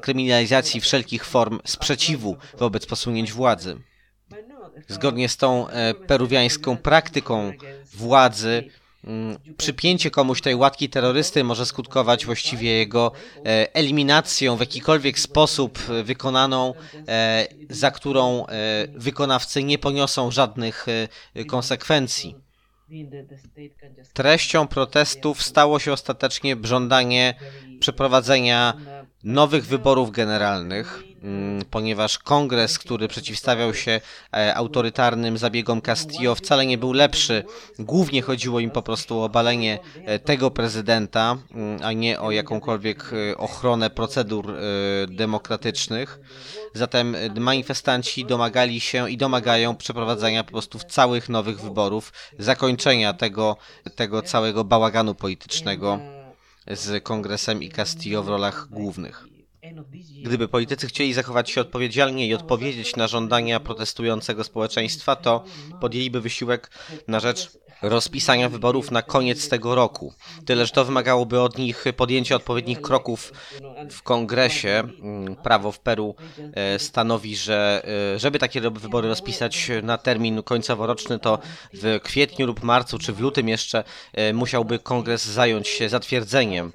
[0.00, 3.76] kryminalizacji wszelkich form sprzeciwu wobec posunięć władzy.
[4.88, 7.52] Zgodnie z tą e, peruwiańską praktyką
[7.94, 8.70] władzy,
[9.04, 15.78] mm, przypięcie komuś tej łatki terrorysty może skutkować właściwie jego e, eliminacją w jakikolwiek sposób
[16.04, 16.74] wykonaną,
[17.08, 18.46] e, za którą
[18.94, 20.86] wykonawcy nie poniosą żadnych
[21.46, 22.45] konsekwencji.
[24.12, 27.34] Treścią protestów stało się ostatecznie żądanie
[27.80, 28.74] przeprowadzenia
[29.24, 34.00] nowych wyborów generalnych, mm, ponieważ kongres, który przeciwstawiał się
[34.36, 37.44] e, autorytarnym zabiegom Castillo, wcale nie był lepszy.
[37.78, 43.10] Głównie chodziło im po prostu o obalenie e, tego prezydenta, mm, a nie o jakąkolwiek
[43.12, 44.56] e, ochronę procedur
[45.08, 46.20] demokratycznych.
[46.76, 53.56] Zatem e, manifestanci domagali się i domagają przeprowadzenia po prostu całych nowych wyborów, zakończenia tego,
[53.94, 55.98] tego całego bałaganu politycznego
[56.66, 59.24] z kongresem i Castillo w rolach głównych.
[60.22, 65.44] Gdyby politycy chcieli zachować się odpowiedzialnie i odpowiedzieć na żądania protestującego społeczeństwa, to
[65.80, 66.70] podjęliby wysiłek
[67.08, 67.50] na rzecz
[67.82, 70.12] rozpisania wyborów na koniec tego roku.
[70.46, 73.32] Tyle, że to wymagałoby od nich podjęcia odpowiednich kroków
[73.90, 74.82] w kongresie.
[75.02, 76.14] Mm, Prawo w Peru
[76.54, 77.82] e, stanowi, że
[78.14, 81.38] e, żeby takie wybory rozpisać na termin końcowo-roczny, to
[81.74, 86.72] w kwietniu lub marcu, czy w lutym jeszcze e, musiałby kongres zająć się zatwierdzeniem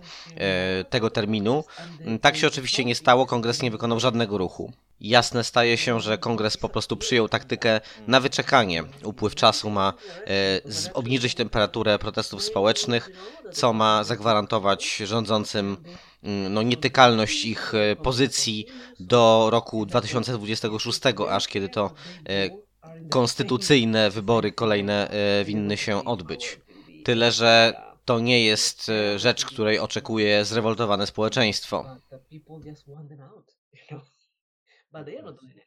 [0.89, 1.63] tego terminu.
[2.01, 4.71] Mm, Tak się oczywiście nie stało, kongres nie wykonał żadnego ruchu.
[5.01, 8.83] Jasne staje się, że kongres po prostu przyjął taktykę na wyczekanie.
[9.03, 9.93] Upływ czasu ma
[10.27, 13.09] e, obniżyć temperaturę protestów społecznych,
[13.51, 15.77] co ma zagwarantować rządzącym
[16.23, 18.65] mm, no, nietykalność ich e, pozycji
[18.99, 20.99] do roku 2026,
[21.29, 21.91] aż kiedy to
[22.29, 22.49] e,
[23.09, 26.59] konstytucyjne wybory kolejne e, winny się odbyć.
[27.05, 27.73] Tyle, że
[28.05, 31.85] to nie jest rzecz, której oczekuje zrewoltowane społeczeństwo.
[34.91, 35.65] まあ、例のりね、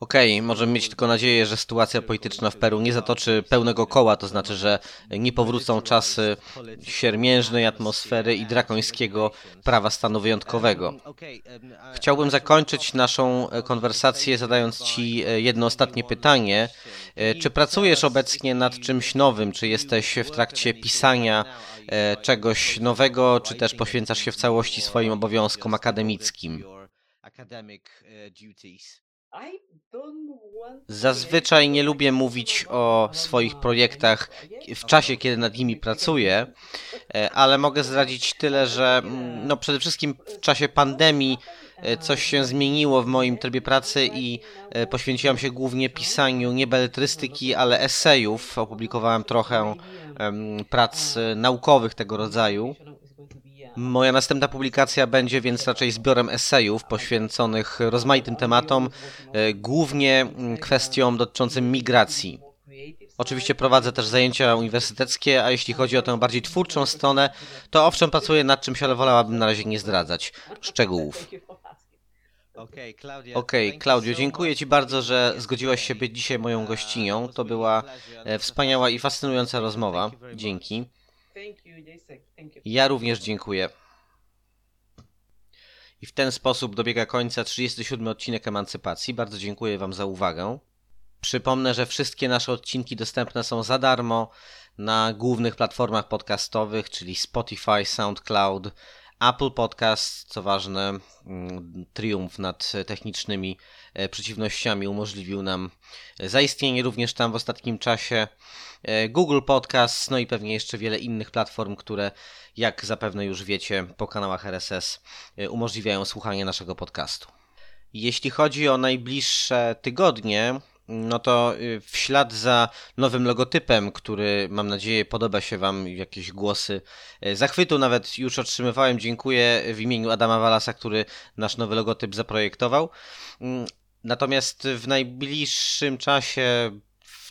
[0.00, 4.28] Okej, możemy mieć tylko nadzieję, że sytuacja polityczna w Peru nie zatoczy pełnego koła, to
[4.28, 4.78] znaczy, że
[5.10, 6.36] nie powrócą czasy
[6.82, 9.30] siermiężnej atmosfery i drakońskiego
[9.64, 10.94] prawa stanu wyjątkowego.
[11.94, 16.68] Chciałbym zakończyć naszą e, konwersację zadając Ci e, jedno ostatnie pytanie.
[17.16, 19.52] E, Czy pracujesz obecnie nad czymś nowym?
[19.52, 21.44] Czy jesteś w trakcie pisania
[22.22, 26.79] czegoś nowego, czy też poświęcasz się w całości swoim obowiązkom akademickim?
[30.88, 34.30] Zazwyczaj nie lubię mówić o swoich projektach
[34.76, 36.46] w czasie, kiedy nad nimi pracuję,
[37.14, 39.02] e, ale mogę zdradzić tyle, że
[39.48, 41.38] no przede wszystkim w czasie pandemii
[41.76, 44.40] e, coś się zmieniło w moim trybie pracy i
[44.70, 48.58] e, poświęciłem się głównie pisaniu nie beletrystyki, ale esejów.
[48.58, 49.74] Opublikowałem trochę
[50.70, 52.76] prac e, naukowych tego rodzaju.
[53.76, 58.90] Moja następna publikacja będzie więc raczej zbiorem esejów poświęconych rozmaitym tematom,
[59.32, 62.40] e, głównie mm, kwestiom dotyczącym migracji.
[63.18, 67.30] Oczywiście prowadzę też zajęcia uniwersyteckie, a jeśli chodzi o tę bardziej twórczą stronę,
[67.70, 71.28] to owszem pracuję nad czymś, ale wolałabym na razie nie zdradzać szczegółów.
[73.34, 77.28] Okej, Klaudio, dziękuję Ci bardzo, że zgodziłaś się być dzisiaj moją gościnią.
[77.28, 77.82] To była
[78.24, 80.10] e, wspaniała i fascynująca rozmowa.
[80.34, 80.84] Dzięki.
[82.64, 83.68] Ja również dziękuję.
[86.02, 89.14] I w ten sposób dobiega końca 37 odcinek Emancypacji.
[89.14, 90.58] Bardzo dziękuję Wam za uwagę.
[91.20, 94.30] Przypomnę, że wszystkie nasze odcinki dostępne są za darmo
[94.78, 98.72] na głównych platformach podcastowych, czyli Spotify, SoundCloud,
[99.20, 103.58] Apple Podcast, co ważne, mm, triumf nad technicznymi
[103.94, 105.70] e, przeciwnościami umożliwił nam
[106.20, 108.28] zaistnienie również tam w ostatnim czasie.
[108.82, 112.10] E, Google Podcast, no i pewnie jeszcze wiele innych platform, które,
[112.56, 115.00] jak zapewne już wiecie, po kanałach RSS
[115.36, 117.28] e, umożliwiają słuchanie naszego podcastu.
[117.92, 124.68] Jeśli chodzi o najbliższe tygodnie, no to y, w ślad za nowym logotypem, który mam
[124.68, 126.82] nadzieję podoba się Wam, jakieś głosy
[127.26, 128.98] y, zachwytu nawet już otrzymywałem.
[128.98, 131.04] Dziękuję w imieniu Adama Walasa, który
[131.36, 132.90] nasz nowy logotyp zaprojektował.
[133.40, 133.66] Mm,
[134.04, 136.70] natomiast w najbliższym czasie,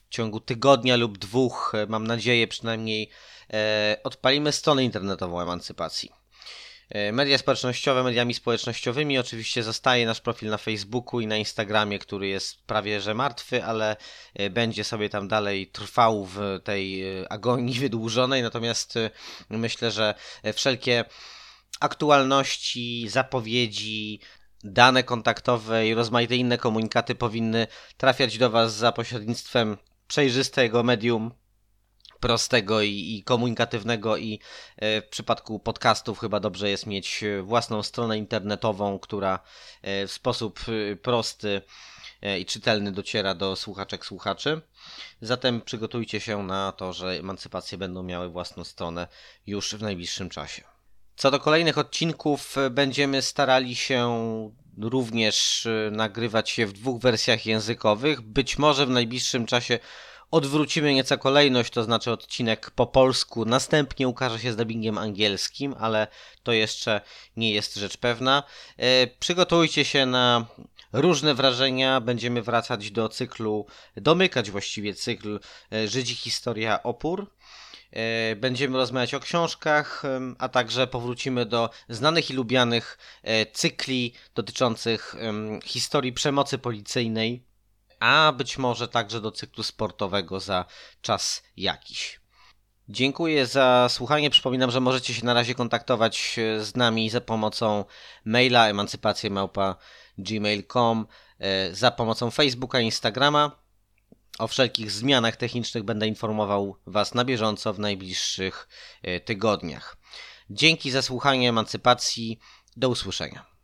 [0.10, 3.10] w ciągu tygodnia lub dwóch, mam nadzieję przynajmniej,
[4.03, 6.11] odpalimy stronę internetową emancypacji.
[6.90, 9.18] E, media społecznościowe mediami społecznościowymi.
[9.18, 13.95] Oczywiście zostaje nasz profil na Facebooku i na Instagramie, który jest prawie że martwy, ale
[14.34, 18.44] e, będzie sobie tam dalej trwał w tej e, agonii wydłużonej.
[18.44, 18.94] Natomiast
[19.49, 20.14] myślę, że
[20.53, 21.06] wszelkie
[21.80, 24.19] aktualności, zapowiedzi,
[24.64, 27.68] dane kontaktowe i rozmaite inne komunikaty powinny
[27.98, 29.77] trafiać do Was za pośrednictwem
[30.10, 31.31] przejrzystego medium
[32.19, 34.40] prostego i, i, komunikatywnego i
[34.77, 39.40] e, w przypadku podcastów chyba dobrze jest mieć e, własną stronę internetową, która
[39.81, 40.60] e, w sposób
[41.02, 41.61] prosty
[42.40, 44.61] i czytelny dociera do słuchaczek, słuchaczy.
[45.22, 49.07] Zatem przygotujcie się na to, że emancypacje będą miały własną stronę
[49.48, 50.64] już w najbliższym czasie.
[51.15, 54.10] Co do kolejnych odcinków, będziemy starali się
[54.80, 58.22] również nagrywać je w dwóch wersjach językowych.
[58.22, 59.80] Być może w najbliższym czasie
[60.31, 66.07] odwrócimy nieco kolejność, to znaczy odcinek po polsku, następnie ukaże się z dubbingiem angielskim, ale
[66.43, 67.01] to jeszcze
[67.38, 68.43] nie jest rzecz pewna.
[68.77, 70.45] E, przygotujcie się na
[70.93, 72.01] różne wrażenia.
[72.01, 73.65] Będziemy wracać do cyklu,
[73.97, 75.39] domykać właściwie cykl
[75.73, 77.31] e, Żydzi, Historia, Opór.
[77.91, 80.03] E, będziemy rozmawiać o książkach,
[80.39, 82.97] a także powrócimy do znanych i lubianych
[83.53, 85.15] cykli dotyczących
[85.63, 87.49] historii przemocy policyjnej
[87.99, 90.65] a być może także do cyklu sportowego za
[91.01, 92.19] czas jakiś.
[92.89, 94.29] Dziękuję za słuchanie.
[94.29, 97.85] Przypominam, że możecie się na razie kontaktować z nami za pomocą
[98.25, 101.07] maila emancypacjemałpa.gmail.com,
[101.39, 103.51] e, za pomocą Facebooka Instagrama.
[104.39, 108.67] O wszelkich zmianach technicznych będę informował Was na bieżąco w najbliższych
[109.03, 109.97] e, tygodniach.
[110.49, 112.39] Dzięki za słuchanie emancypacji.
[112.77, 113.59] Do usłyszenia.